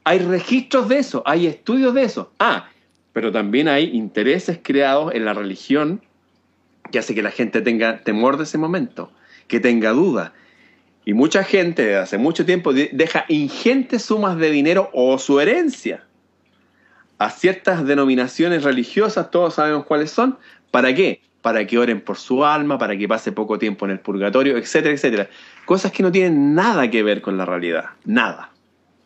[0.03, 2.33] Hay registros de eso, hay estudios de eso.
[2.41, 2.69] Ah,
[3.13, 6.03] pero también hay intereses creados en la religión
[6.91, 9.13] que hace que la gente tenga temor de ese momento,
[9.47, 10.33] que tenga duda.
[11.05, 16.10] Y mucha gente desde hace mucho tiempo deja ingentes sumas de dinero o su herencia
[17.21, 20.39] a ciertas denominaciones religiosas, todos sabemos cuáles son.
[20.73, 21.21] ¿Para qué?
[21.43, 24.95] para que oren por su alma, para que pase poco tiempo en el purgatorio, etcétera,
[24.95, 25.31] etcétera.
[25.65, 28.53] Cosas que no tienen nada que ver con la realidad, nada.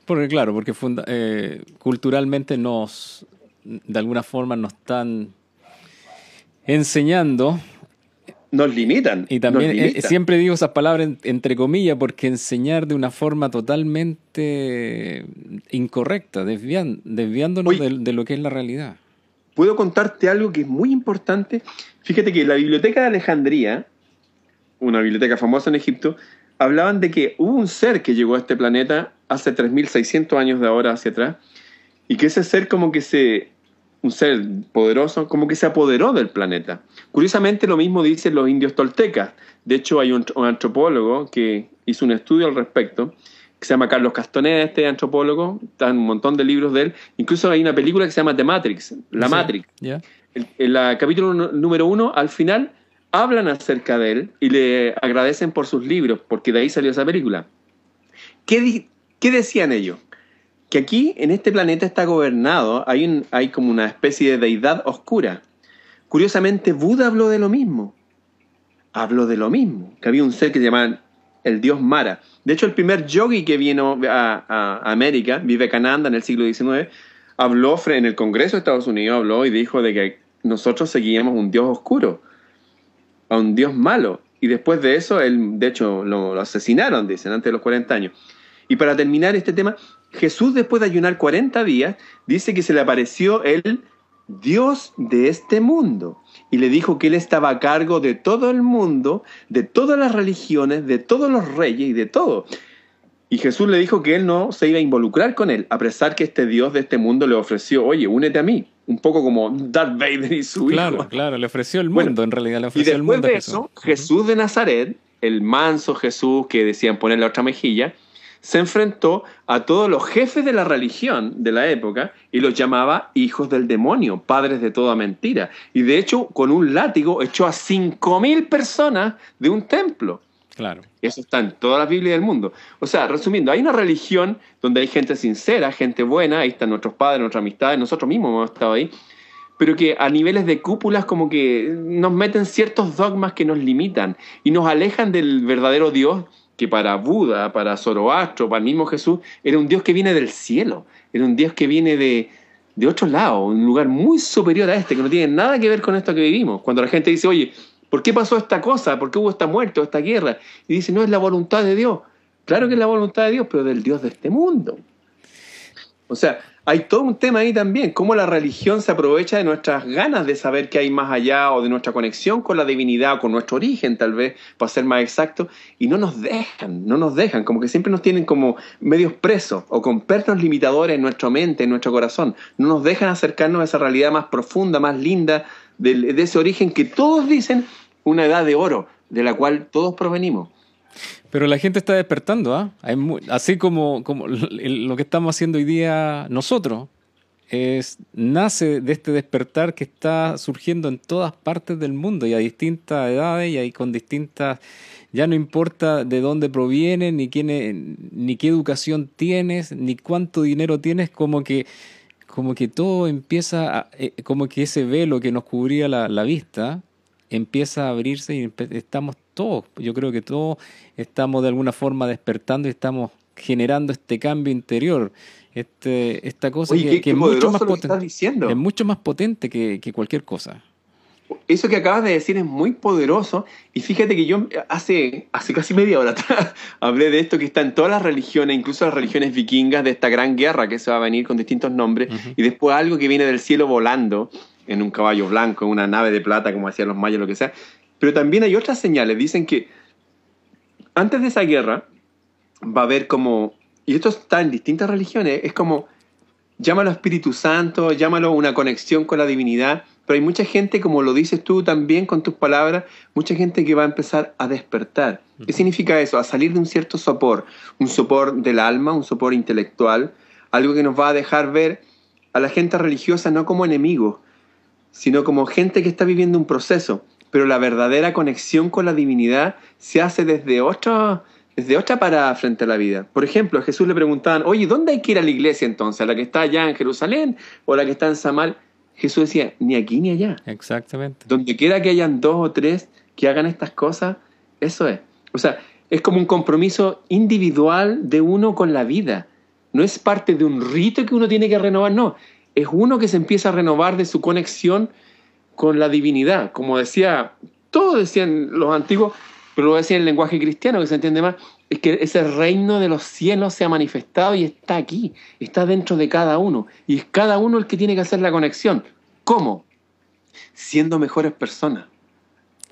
[0.05, 0.74] Porque claro, porque
[1.07, 3.24] eh, culturalmente nos,
[3.62, 5.33] de alguna forma nos están
[6.66, 7.61] enseñando.
[8.54, 9.26] Nos limitan.
[9.28, 15.24] Y también eh, siempre digo esas palabras entre comillas porque enseñar de una forma totalmente
[15.70, 18.96] incorrecta, desviándonos de lo que es la realidad
[19.54, 21.62] puedo contarte algo que es muy importante.
[22.02, 23.86] Fíjate que la Biblioteca de Alejandría,
[24.80, 26.16] una biblioteca famosa en Egipto,
[26.58, 30.66] hablaban de que hubo un ser que llegó a este planeta hace 3.600 años de
[30.66, 31.36] ahora hacia atrás,
[32.06, 33.48] y que ese ser como que se,
[34.04, 36.82] un ser poderoso, como que se apoderó del planeta.
[37.10, 39.32] Curiosamente lo mismo dicen los indios toltecas.
[39.64, 43.14] De hecho hay un, un antropólogo que hizo un estudio al respecto,
[43.64, 46.94] se llama Carlos Castaneda, este antropólogo, está en un montón de libros de él.
[47.16, 49.66] Incluso hay una película que se llama The Matrix, La Matrix.
[49.80, 52.72] En el, capítulo número uno, al final,
[53.12, 57.04] hablan acerca de él y le agradecen por sus libros, porque de ahí salió esa
[57.04, 57.46] película.
[58.44, 58.88] ¿Qué,
[59.18, 59.98] qué decían ellos?
[60.74, 65.42] Que aquí, en este planeta, está gobernado, hay, hay como una especie de deidad oscura.
[66.08, 67.94] Curiosamente, Buda habló de lo mismo.
[68.92, 71.00] Habló de lo mismo, que había un ser que se llamaba
[71.44, 72.22] el dios Mara.
[72.44, 76.88] De hecho, el primer yogi que vino a, a América, Vivekananda, en el siglo XIX,
[77.37, 81.52] habló en el Congreso de Estados Unidos, habló y dijo de que nosotros seguíamos un
[81.52, 82.20] dios oscuro,
[83.28, 84.22] a un dios malo.
[84.40, 88.12] Y después de eso, él, de hecho, lo, asesinaron, dicen, antes de los 40 años.
[88.66, 89.76] Y para terminar este tema,
[90.14, 91.96] Jesús, después de ayunar 40 días,
[92.27, 93.83] dice que se le apareció el
[94.27, 96.18] Dios de este mundo
[96.50, 100.12] y le dijo que él estaba a cargo de todo el mundo, de todas las
[100.12, 102.46] religiones, de todos los reyes y de todo.
[103.29, 106.14] Y Jesús le dijo que él no se iba a involucrar con él, a pesar
[106.14, 108.70] que este Dios de este mundo le ofreció, oye, únete a mí.
[108.87, 110.77] Un poco como Darth Vader y su hijo.
[110.77, 114.27] Claro, claro, le ofreció el mundo, en realidad le ofreció y después de eso, Jesús
[114.27, 117.94] de Nazaret, el manso Jesús que decían ponerle otra mejilla,
[118.44, 123.11] se enfrentó a todos los jefes de la religión de la época y los llamaba
[123.14, 125.48] hijos del demonio, padres de toda mentira.
[125.72, 130.20] Y de hecho, con un látigo echó a 5.000 personas de un templo.
[130.54, 130.83] Claro.
[131.00, 132.52] Eso está en todas las Biblias del mundo.
[132.80, 136.92] O sea, resumiendo, hay una religión donde hay gente sincera, gente buena, ahí están nuestros
[136.92, 138.90] padres, nuestras amistades, nosotros mismos hemos estado ahí,
[139.59, 144.18] pero que a niveles de cúpulas como que nos meten ciertos dogmas que nos limitan
[144.42, 149.20] y nos alejan del verdadero Dios que para Buda, para Zoroastro, para el mismo Jesús,
[149.42, 152.30] era un Dios que viene del cielo, era un Dios que viene de,
[152.76, 155.80] de otro lado, un lugar muy superior a este, que no tiene nada que ver
[155.80, 156.62] con esto que vivimos.
[156.62, 157.52] Cuando la gente dice, oye,
[157.90, 158.98] ¿por qué pasó esta cosa?
[158.98, 160.38] ¿Por qué hubo esta muerte o esta guerra?
[160.68, 162.00] Y dice, no, es la voluntad de Dios.
[162.44, 164.78] Claro que es la voluntad de Dios, pero del Dios de este mundo.
[166.08, 169.85] O sea, hay todo un tema ahí también, cómo la religión se aprovecha de nuestras
[169.87, 173.20] ganas de saber qué hay más allá o de nuestra conexión con la divinidad o
[173.20, 175.48] con nuestro origen tal vez, para ser más exacto,
[175.79, 179.64] y no nos dejan, no nos dejan, como que siempre nos tienen como medios presos
[179.68, 183.64] o con pernos limitadores en nuestra mente, en nuestro corazón, no nos dejan acercarnos a
[183.64, 185.44] esa realidad más profunda, más linda,
[185.77, 187.66] de, de ese origen que todos dicen
[188.05, 190.48] una edad de oro, de la cual todos provenimos.
[191.35, 192.73] Pero la gente está despertando, ¿ah?
[193.29, 196.87] Así como, como lo que estamos haciendo hoy día nosotros.
[197.51, 202.38] es, nace de este despertar que está surgiendo en todas partes del mundo y a
[202.38, 204.61] distintas edades y ahí con distintas
[205.12, 210.79] ya no importa de dónde proviene ni quién ni qué educación tienes ni cuánto dinero
[210.79, 211.66] tienes como que
[212.29, 216.23] como que todo empieza a, eh, como que ese velo que nos cubría la, la
[216.23, 216.81] vista
[217.29, 220.59] empieza a abrirse y estamos todos yo creo que todos
[220.97, 225.12] estamos de alguna forma despertando y estamos generando este cambio interior
[225.55, 228.07] este, esta cosa que, es mucho más potente.
[228.07, 230.62] Es mucho más potente que, cualquier cosa.
[231.47, 233.47] Eso que acabas de decir es muy poderoso.
[233.73, 237.61] Y fíjate que yo hace, hace casi media hora atrás hablé de esto que está
[237.61, 240.97] en todas las religiones, incluso las religiones vikingas, de esta gran guerra que se va
[240.97, 242.09] a venir con distintos nombres.
[242.37, 244.31] Y después algo que viene del cielo volando
[244.66, 247.37] en un caballo blanco, en una nave de plata, como hacían los mayas, lo que
[247.37, 247.53] sea.
[248.04, 249.16] Pero también hay otras señales.
[249.16, 249.66] Dicen que
[250.94, 251.88] antes de esa guerra
[252.62, 253.54] va a haber como
[253.86, 255.86] y esto está en distintas religiones, es como,
[256.58, 261.14] llámalo Espíritu Santo, llámalo una conexión con la divinidad, pero hay mucha gente, como lo
[261.14, 265.22] dices tú también con tus palabras, mucha gente que va a empezar a despertar.
[265.46, 266.18] ¿Qué significa eso?
[266.18, 267.46] A salir de un cierto sopor,
[267.78, 270.12] un sopor del alma, un sopor intelectual,
[270.50, 271.80] algo que nos va a dejar ver
[272.34, 274.16] a la gente religiosa no como enemigos,
[274.90, 277.02] sino como gente que está viviendo un proceso,
[277.35, 281.25] pero la verdadera conexión con la divinidad se hace desde otro,
[281.57, 283.09] desde otra parada frente a la vida.
[283.12, 286.01] Por ejemplo, a Jesús le preguntaban, oye, ¿dónde hay que ir a la iglesia entonces?
[286.01, 288.57] ¿A la que está allá en Jerusalén o a la que está en Samal?
[288.94, 290.37] Jesús decía, ni aquí ni allá.
[290.47, 291.27] Exactamente.
[291.27, 294.16] Donde quiera que hayan dos o tres que hagan estas cosas,
[294.61, 295.01] eso es.
[295.33, 295.59] O sea,
[295.90, 299.27] es como un compromiso individual de uno con la vida.
[299.73, 302.14] No es parte de un rito que uno tiene que renovar, no.
[302.55, 304.88] Es uno que se empieza a renovar de su conexión
[305.54, 306.52] con la divinidad.
[306.52, 307.32] Como decía,
[307.70, 309.12] todos decían los antiguos,
[309.54, 311.36] pero lo voy a decir en lenguaje cristiano, que se entiende más,
[311.70, 315.96] es que ese reino de los cielos se ha manifestado y está aquí, está dentro
[315.96, 316.66] de cada uno.
[316.86, 318.84] Y es cada uno el que tiene que hacer la conexión.
[319.24, 319.64] ¿Cómo?
[320.52, 321.86] Siendo mejores personas,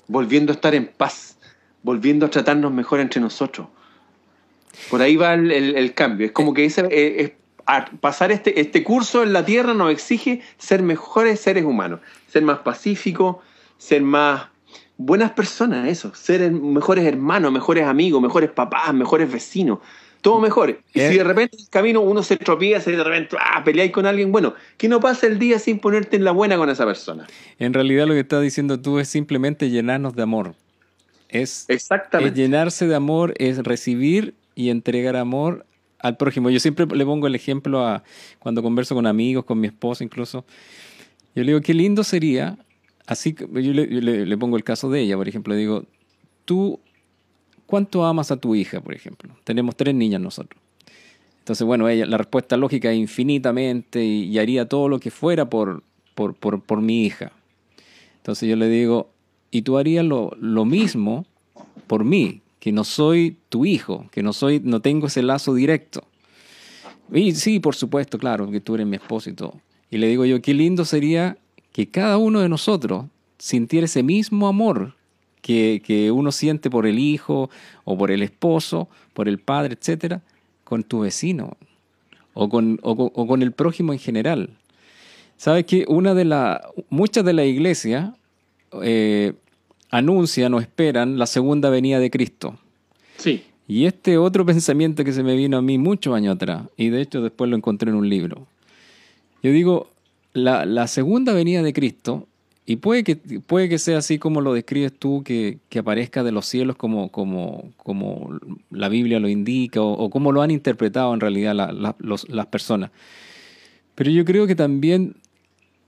[0.07, 1.37] volviendo a estar en paz,
[1.81, 3.67] volviendo a tratarnos mejor entre nosotros.
[4.89, 6.25] Por ahí va el, cambio.
[6.27, 7.35] Es como que ese,
[7.67, 12.43] eh, pasar este, este curso en la tierra nos exige ser mejores seres humanos, ser
[12.43, 13.37] más pacíficos,
[13.77, 14.47] ser más
[14.97, 19.79] buenas personas, eso, ser mejores hermanos, mejores amigos, mejores papás, mejores vecinos,
[20.21, 20.79] todo mejor.
[20.93, 23.91] Y si de repente en el camino uno se tropieza y de repente ah, peleáis
[23.91, 26.85] con alguien, bueno, que no pase el día sin ponerte en la buena con esa
[26.85, 27.27] persona.
[27.59, 30.55] En realidad lo que estás diciendo tú es simplemente llenarnos de amor.
[31.29, 32.29] Es, Exactamente.
[32.29, 35.65] es llenarse de amor, es recibir y entregar amor
[36.03, 36.51] al prójimo.
[36.51, 38.03] Yo siempre le pongo el ejemplo a
[38.37, 40.45] cuando converso con amigos, con mi esposa incluso.
[41.33, 42.59] Yo le digo, qué lindo sería
[43.05, 45.85] así yo, le, pongo el caso de ella, por ejemplo, le digo,
[46.45, 46.79] tú,
[47.65, 49.35] ¿cuánto amas a tu hija, por ejemplo?
[49.43, 50.61] Tenemos tres niñas nosotros.
[51.39, 55.83] Entonces, bueno, ella, la respuesta lógica es infinitamente y, haría todo lo que fuera por,
[56.15, 57.33] por, por, por, mi hija.
[58.17, 59.09] Entonces yo le digo,
[59.51, 61.25] ¿y tú harías lo, lo mismo
[61.87, 62.42] por mí?
[62.63, 66.05] Que no soy tu hijo, que no, soy, no tengo ese lazo directo.
[67.11, 69.59] Y sí, por supuesto, claro, que tú eres mi esposo y todo.
[69.91, 71.37] Y le digo yo, qué lindo sería
[71.73, 74.95] que cada uno de nosotros sintiera ese mismo amor
[75.41, 77.49] que, que, uno siente por el hijo
[77.83, 80.21] o por el esposo, por el padre, etcétera,
[80.63, 81.57] con tu vecino
[82.33, 84.51] o con, o, con el prójimo en general.
[85.35, 88.15] Sabes que una de las muchas de la iglesia
[88.81, 89.33] eh,
[89.93, 92.57] anuncian o esperan la segunda venida de Cristo.
[93.17, 93.43] Sí.
[93.67, 97.01] Y este otro pensamiento que se me vino a mí muchos años atrás, y de
[97.01, 98.47] hecho después lo encontré en un libro.
[99.43, 99.91] Yo digo,
[100.33, 102.27] la, segunda venida de Cristo,
[102.65, 106.47] y puede que, puede que sea así como lo describes tú, que, aparezca de los
[106.47, 108.39] cielos como, como, como
[108.71, 112.89] la Biblia lo indica, o, como lo han interpretado en realidad las personas.
[113.93, 115.17] Pero yo creo que también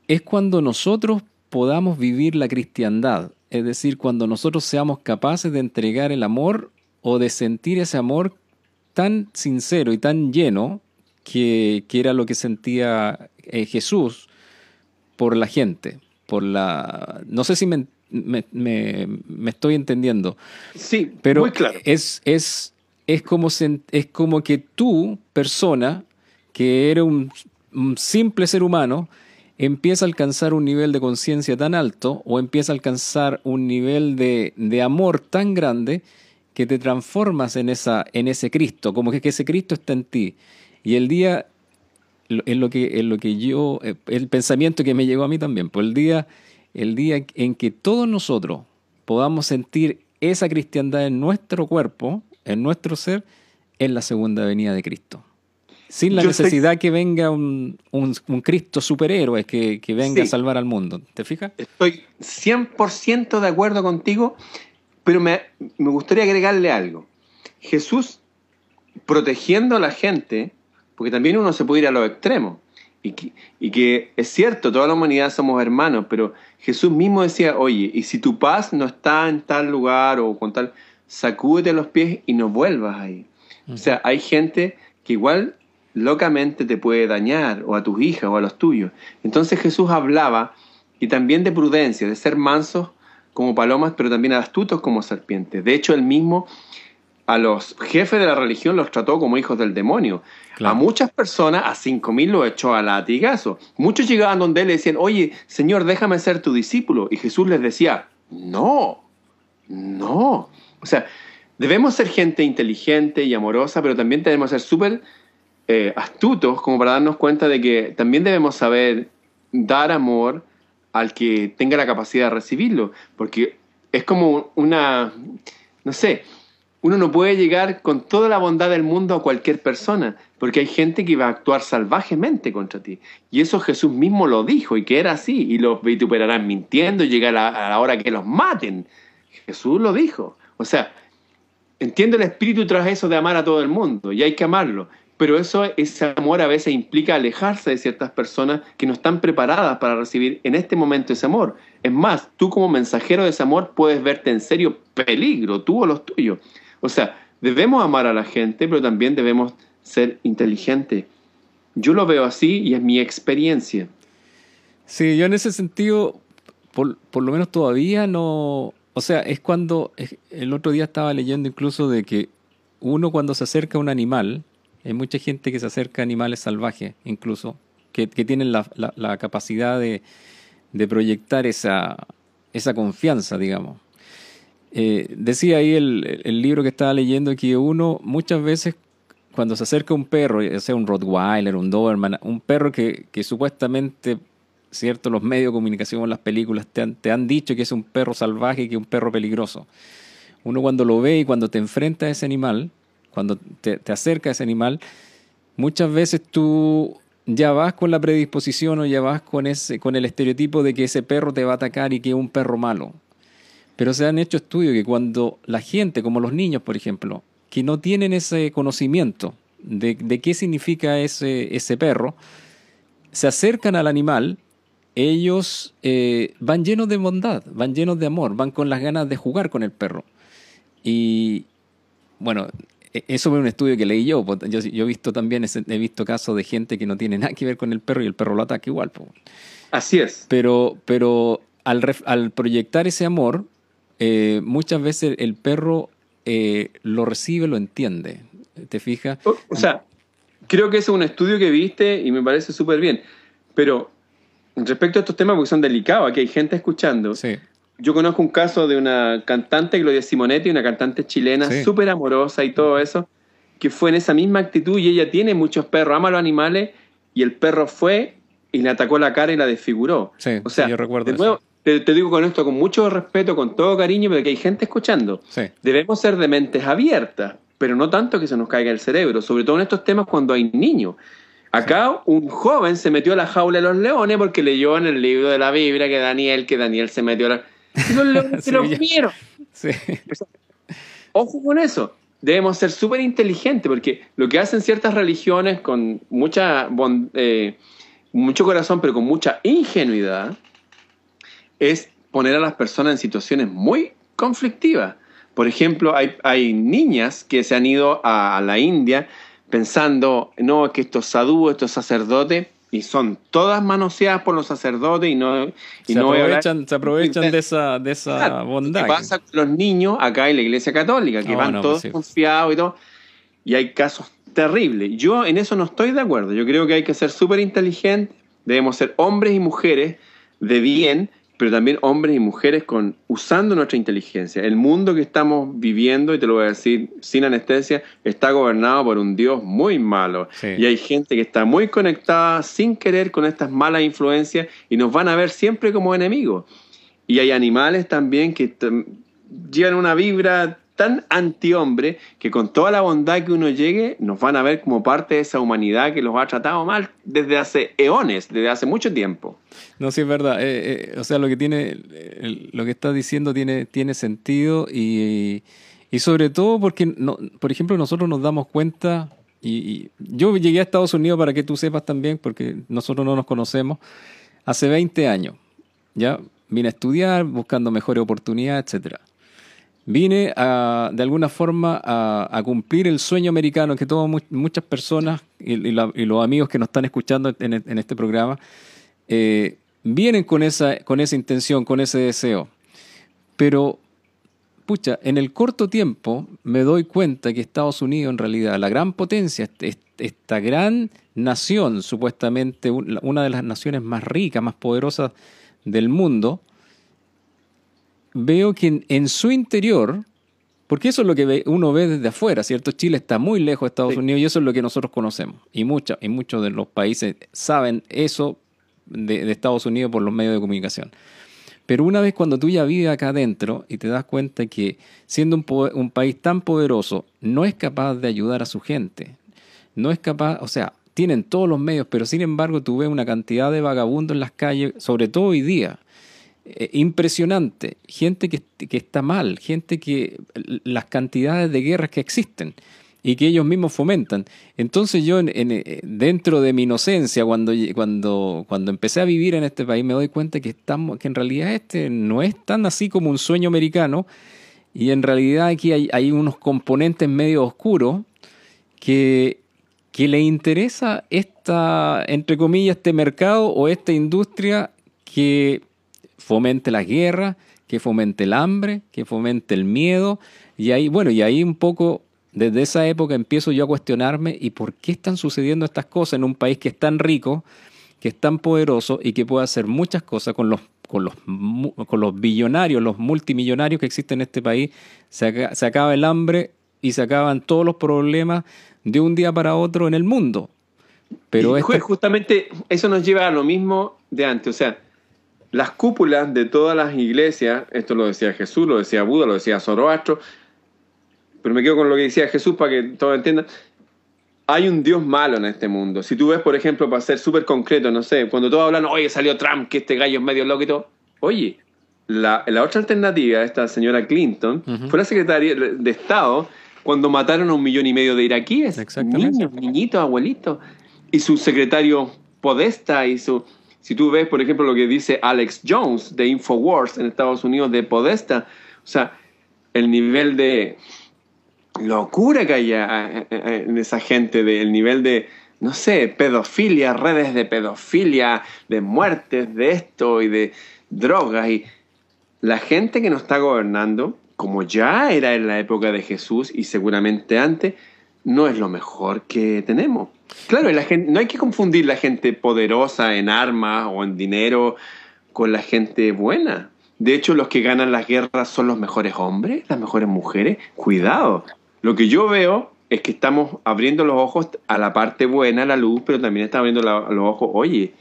[0.07, 6.11] es cuando nosotros podamos vivir la cristiandad, es decir, cuando nosotros seamos capaces de entregar
[6.11, 8.35] el amor o de sentir ese amor
[8.93, 10.81] tan sincero y tan lleno
[11.23, 14.27] que, que era lo que sentía eh, Jesús
[15.15, 17.21] por la gente, por la...
[17.27, 17.87] No sé si me,
[19.47, 20.37] estoy entendiendo.
[20.75, 21.79] Sí, pero muy claro.
[21.83, 22.73] Es, es,
[23.07, 26.03] es, como, es como que tú, persona,
[26.53, 27.31] que eres un,
[27.97, 29.09] simple ser humano,
[29.57, 34.15] empieza a alcanzar un nivel de conciencia tan alto o empieza a alcanzar un nivel
[34.15, 36.01] de, de, amor tan grande
[36.53, 40.35] que te transformas en, esa, en ese Cristo, como que, ese Cristo está en ti.
[40.83, 41.47] Y el día
[42.27, 45.37] es lo que, es lo que yo, eh, el pensamiento que me llegó a mí
[45.37, 46.27] también, pues el día,
[46.73, 48.61] el día en que todos nosotros
[49.05, 53.23] podamos sentir esa cristiandad en nuestro cuerpo, en nuestro ser,
[53.79, 55.23] en la segunda venida de Cristo.
[55.95, 57.77] Sin la necesidad que venga un,
[58.43, 60.99] Cristo superhéroe que, que venga a salvar al mundo.
[61.13, 61.53] ¿Te fijas?
[61.57, 64.35] Estoy 100% de acuerdo contigo,
[65.05, 65.43] pero me,
[65.77, 67.05] me gustaría agregarle algo.
[67.61, 68.19] Jesús
[69.05, 70.51] protegiendo a la gente,
[70.95, 72.57] porque también uno se puede ir a los extremos.
[73.01, 73.31] Y que,
[73.61, 78.03] y que, es cierto, toda la humanidad somos hermanos, pero Jesús mismo decía, oye, y
[78.03, 80.73] si tu paz no está en tal lugar o con tal,
[81.07, 83.25] sacúdete los pies y no vuelvas ahí.
[83.69, 85.55] O sea, hay gente que igual
[85.95, 88.91] locamente te puede dañar, o a tus hijas, o a los tuyos.
[89.23, 90.53] Entonces Jesús hablaba,
[90.99, 92.89] y también de prudencia, de ser mansos
[93.33, 95.63] como palomas, pero también astutos como serpientes.
[95.63, 96.47] De hecho, él mismo
[97.25, 100.21] a los jefes de la religión los trató como hijos del demonio.
[100.63, 103.57] A muchas personas, a cinco mil lo echó a latigazo.
[103.77, 107.07] Muchos llegaban donde él y decían, oye, Señor, déjame ser tu discípulo.
[107.09, 109.03] Y Jesús les decía, no,
[109.67, 110.49] no.
[110.81, 111.07] O sea,
[111.57, 115.01] debemos ser gente inteligente y amorosa, pero también tenemos que ser súper
[115.67, 119.09] eh, astutos como para darnos cuenta de que también debemos saber
[119.51, 120.45] dar amor
[120.93, 122.91] al que tenga la capacidad de recibirlo.
[123.15, 123.57] Porque
[123.91, 125.13] es como una,
[125.83, 126.23] no sé,
[126.81, 130.67] uno no puede llegar con toda la bondad del mundo a cualquier persona, porque hay
[130.67, 132.99] gente que va a actuar salvajemente contra ti.
[133.31, 137.09] Y eso Jesús mismo lo dijo y que era así, y los vituperarán mintiendo y
[137.09, 138.85] llegar a la hora que los maten.
[139.47, 140.37] Jesús lo dijo.
[140.57, 140.93] O sea,
[141.79, 144.87] entiendo el espíritu tras eso de amar a todo el mundo, y hay que amarlo,
[145.17, 149.77] pero eso, ese amor a veces implica alejarse de ciertas personas que no están preparadas
[149.77, 151.55] para recibir en este momento ese amor.
[151.83, 155.85] Es más, tú como mensajero de ese amor puedes verte en serio peligro, tú o
[155.85, 156.39] los tuyos.
[156.81, 161.05] O sea, debemos amar a la gente, pero también debemos ser inteligentes.
[161.75, 163.87] Yo lo veo así y es mi experiencia.
[164.85, 166.19] Sí, yo en ese sentido,
[166.73, 168.73] por, lo menos todavía no...
[168.93, 169.91] O sea, es cuando
[170.29, 172.29] el otro día estaba leyendo incluso de que
[172.79, 174.43] uno cuando se acerca a un animal,
[174.85, 177.57] hay mucha gente que se acerca a animales salvajes incluso,
[177.91, 180.01] que, tienen la, capacidad de,
[180.87, 181.97] proyectar esa,
[182.75, 183.79] confianza, digamos.
[184.71, 188.75] Eh, decía ahí el, libro que estaba leyendo que uno muchas veces
[189.31, 193.07] cuando se acerca a un perro, ya sea un Rottweiler, un Doberman, un perro que,
[193.23, 194.19] supuestamente,
[194.69, 197.83] cierto, los medios de comunicación, las películas te han, te han dicho que es un
[197.83, 199.67] perro salvaje que es un perro peligroso.
[200.43, 202.69] Uno cuando lo ve y cuando te enfrenta a ese animal,
[203.15, 204.79] cuando te, te acerca a ese animal,
[205.57, 210.05] muchas veces tú ya vas con la predisposición o ya vas con, ese, con el
[210.05, 212.93] estereotipo de que ese perro te va a atacar y que es un perro malo.
[213.75, 217.63] Pero se han hecho estudios que cuando la gente, como los niños, por ejemplo, que
[217.63, 222.15] no tienen ese conocimiento de, qué significa ese, ese, perro,
[223.11, 224.37] se acercan al animal,
[224.93, 229.17] ellos eh, van llenos de bondad, van llenos de amor, van con las ganas de
[229.17, 230.05] jugar con el perro.
[230.83, 231.45] Y
[232.19, 232.47] bueno,
[233.07, 234.25] eso fue un estudio que leí yo.
[234.25, 237.45] Pues, yo, he visto también, he visto casos de gente que no tiene nada que
[237.45, 238.91] ver con el perro y el perro lo ataca igual.
[239.71, 240.25] Así es.
[240.29, 243.45] Pero, pero al, al proyectar ese amor,
[243.99, 245.89] eh, muchas veces el perro
[246.25, 248.21] eh, lo recibe, lo entiende.
[248.69, 249.19] ¿Te fijas?
[249.23, 249.83] O, sea,
[250.47, 253.01] creo que ese es un estudio que viste y me parece súper bien.
[253.53, 253.91] Pero
[254.55, 257.13] respecto a estos temas, porque son delicados, aquí hay gente escuchando.
[257.77, 262.53] Yo conozco un caso de una cantante, Gloria Simonetti, una cantante chilena súper amorosa y
[262.53, 263.09] todo eso,
[263.59, 266.71] que fue en esa misma actitud y ella tiene muchos perros, ama a los animales
[267.13, 268.15] y el perro fue
[268.51, 270.13] y le atacó la cara y la desfiguró.
[270.43, 273.75] o sea, yo recuerdo de nuevo, te, digo con esto con mucho respeto, con todo
[273.75, 275.19] cariño, porque hay gente escuchando.
[275.63, 279.43] Debemos ser de mentes abiertas, pero no tanto que se nos caiga el cerebro, sobre
[279.43, 280.95] todo en estos temas cuando hay niños.
[281.51, 285.01] Acá un joven se metió a la jaula de los leones porque leyó en el
[285.01, 287.43] libro de la Biblia que Daniel, que Daniel se metió a la...
[288.13, 289.11] Leones se los vieron.
[291.11, 291.95] Ojo con eso.
[292.21, 296.69] Debemos ser súper inteligentes porque lo que hacen ciertas religiones con mucha
[297.13, 297.57] eh,
[298.15, 300.37] mucho corazón, pero con mucha ingenuidad,
[301.59, 304.95] es poner a las personas en situaciones muy conflictivas.
[305.33, 309.09] Por ejemplo, hay, hay niñas que se han ido a, la India
[309.49, 315.15] pensando, no, que estos sadhus, estos sacerdotes, y son todas manoseadas por los sacerdotes y
[315.15, 315.47] no...
[315.87, 318.81] Y se, aprovechan, se aprovechan de esa, de esa bondad.
[318.81, 321.23] ¿Qué pasa con los niños acá en la iglesia católica?
[321.23, 322.75] Que ah, van todos pues confiados y todo.
[323.45, 324.91] Y hay casos terribles.
[324.97, 326.33] Yo en eso no estoy de acuerdo.
[326.33, 328.15] Yo creo que hay que ser súper inteligentes.
[328.43, 329.95] Debemos ser hombres y mujeres
[330.41, 334.43] de bien pero también hombres y mujeres con usando nuestra inteligencia.
[334.43, 338.83] El mundo que estamos viviendo, y te lo voy a decir sin anestesia, está gobernado
[338.85, 340.29] por un Dios muy malo.
[340.41, 344.91] Y hay gente que está muy conectada sin querer con estas malas influencias y nos
[344.91, 346.45] van a ver siempre como enemigos.
[347.07, 348.55] Y hay animales también que
[349.51, 354.35] llevan una vibra tan antihombre que con toda la bondad que uno llegue, nos van
[354.35, 358.27] a ver como parte de esa humanidad que los ha tratado mal desde hace eones,
[358.29, 359.34] desde hace mucho tiempo.
[359.79, 360.41] No, sí es verdad.
[360.41, 361.77] Eh, eh, o sea, lo que tiene,
[362.51, 365.43] lo que estás diciendo tiene, tiene sentido y,
[365.91, 369.09] y sobre todo porque, no, por ejemplo, nosotros nos damos cuenta,
[369.41, 373.25] y, yo llegué a Estados Unidos para que tú sepas también, porque nosotros no nos
[373.25, 373.77] conocemos,
[374.43, 375.35] hace 20 años.
[375.93, 376.19] Ya
[376.49, 378.99] vine a estudiar, buscando mejores oportunidades, etcétera.
[379.85, 385.55] Vine a, de alguna forma a, cumplir el sueño americano que todas muchas personas y,
[385.55, 388.39] los amigos que nos están escuchando en, este programa
[389.07, 392.49] eh, vienen con esa, con esa intención, con ese deseo.
[393.35, 393.79] Pero,
[394.65, 398.93] pucha, en el corto tiempo me doy cuenta que Estados Unidos, en realidad, la gran
[398.93, 399.49] potencia,
[399.97, 405.11] esta gran nación, supuestamente una de las naciones más ricas, más poderosas
[405.63, 406.41] del mundo,
[408.13, 410.03] veo que en, su interior,
[410.67, 412.71] porque eso es lo que uno ve desde afuera, ¿cierto?
[412.71, 415.35] Chile está muy lejos de Estados Unidos y eso es lo que nosotros conocemos.
[415.51, 418.39] Y, y muchos de los países saben eso
[418.85, 420.91] de, Estados Unidos por los medios de comunicación.
[421.65, 424.77] Pero una vez cuando tú ya vives acá adentro y te das cuenta que
[425.07, 429.15] siendo un, país tan poderoso, no es capaz de ayudar a su gente,
[429.75, 433.05] no es capaz, o sea, tienen todos los medios, pero sin embargo tú ves una
[433.05, 435.79] cantidad de vagabundos en las calles, sobre todo hoy día,
[436.45, 437.77] eh, impresionante.
[437.87, 438.43] Gente que,
[438.77, 440.19] está mal, gente que
[440.63, 442.53] las cantidades de guerras que existen
[443.07, 444.25] y que ellos mismos fomentan.
[444.57, 449.63] Entonces yo eh, dentro de mi inocencia, cuando, cuando, cuando empecé a vivir en este
[449.63, 453.11] país, me doy cuenta que, estamos, que en realidad este no es tan así como
[453.11, 454.07] un sueño americano
[454.73, 458.01] y en realidad aquí hay, unos componentes medio oscuros
[458.79, 459.39] que,
[459.91, 464.71] que le interesa esta, entre comillas, este mercado o esta industria
[465.03, 465.61] que
[466.17, 467.37] fomente la guerra,
[467.67, 470.19] que fomente el hambre, que fomente el miedo.
[470.57, 472.01] Y ahí, bueno, y ahí un poco,
[472.35, 476.25] desde esa época empiezo yo a cuestionarme, ¿y por qué están sucediendo estas cosas en
[476.25, 477.43] un país que es tan rico,
[477.99, 481.13] que es tan poderoso y que puede hacer muchas cosas con los, con los,
[481.87, 484.71] con los billonarios, los multimillonarios que existen en este país?
[485.09, 488.43] Se, se acaba el hambre y se acaban todos los problemas
[488.83, 490.49] de un día para otro en el mundo.
[491.29, 494.77] Pero este justamente eso nos lleva a lo mismo de antes, o sea,
[495.51, 499.61] las cúpulas de todas las iglesias, esto lo decía Jesús, lo decía Buda, lo decía
[499.61, 500.19] Zoroastro,
[501.45, 503.45] pero me quedo con lo que decía Jesús para que todos entiendan.
[504.47, 506.01] Hay un Dios malo en este mundo.
[506.01, 509.07] Si tú ves, por ejemplo, para ser súper concreto, no sé, cuando todos hablan, oye,
[509.09, 510.87] salió Trump, que este gallo es medio loco y todo.
[511.19, 511.59] Oye,
[512.07, 516.49] la, otra alternativa, esta señora Clinton, fue la secretaria de Estado
[516.81, 518.79] cuando mataron a un millón y medio de iraquíes.
[519.03, 520.57] Niños, niñitos, abuelitos.
[521.11, 522.09] Y su secretario
[522.41, 523.45] Podesta y su
[523.81, 527.71] si tú ves, por ejemplo, lo que dice Alex Jones de Infowars en Estados Unidos
[527.71, 528.47] de Podesta,
[528.83, 529.15] o sea,
[529.75, 530.79] el nivel de
[531.79, 538.43] locura que hay en esa gente, el nivel de, no sé, pedofilia, redes de pedofilia,
[538.67, 540.53] de muertes, de esto y de
[540.89, 541.49] drogas.
[541.49, 541.65] Y
[542.41, 546.65] la gente que nos está gobernando, como ya era en la época de Jesús y
[546.65, 547.73] seguramente antes,
[548.23, 550.09] no es lo mejor que tenemos.
[550.47, 554.75] Claro, la gente, no hay que confundir la gente poderosa en armas o en dinero
[555.31, 556.69] con la gente buena.
[556.97, 560.57] De hecho, los que ganan las guerras son los mejores hombres, las mejores mujeres.
[560.75, 561.43] Cuidado.
[561.85, 565.65] Lo que yo veo es que estamos abriendo los ojos a la parte buena, a
[565.67, 567.93] la luz, pero también estamos abriendo los ojos, oye,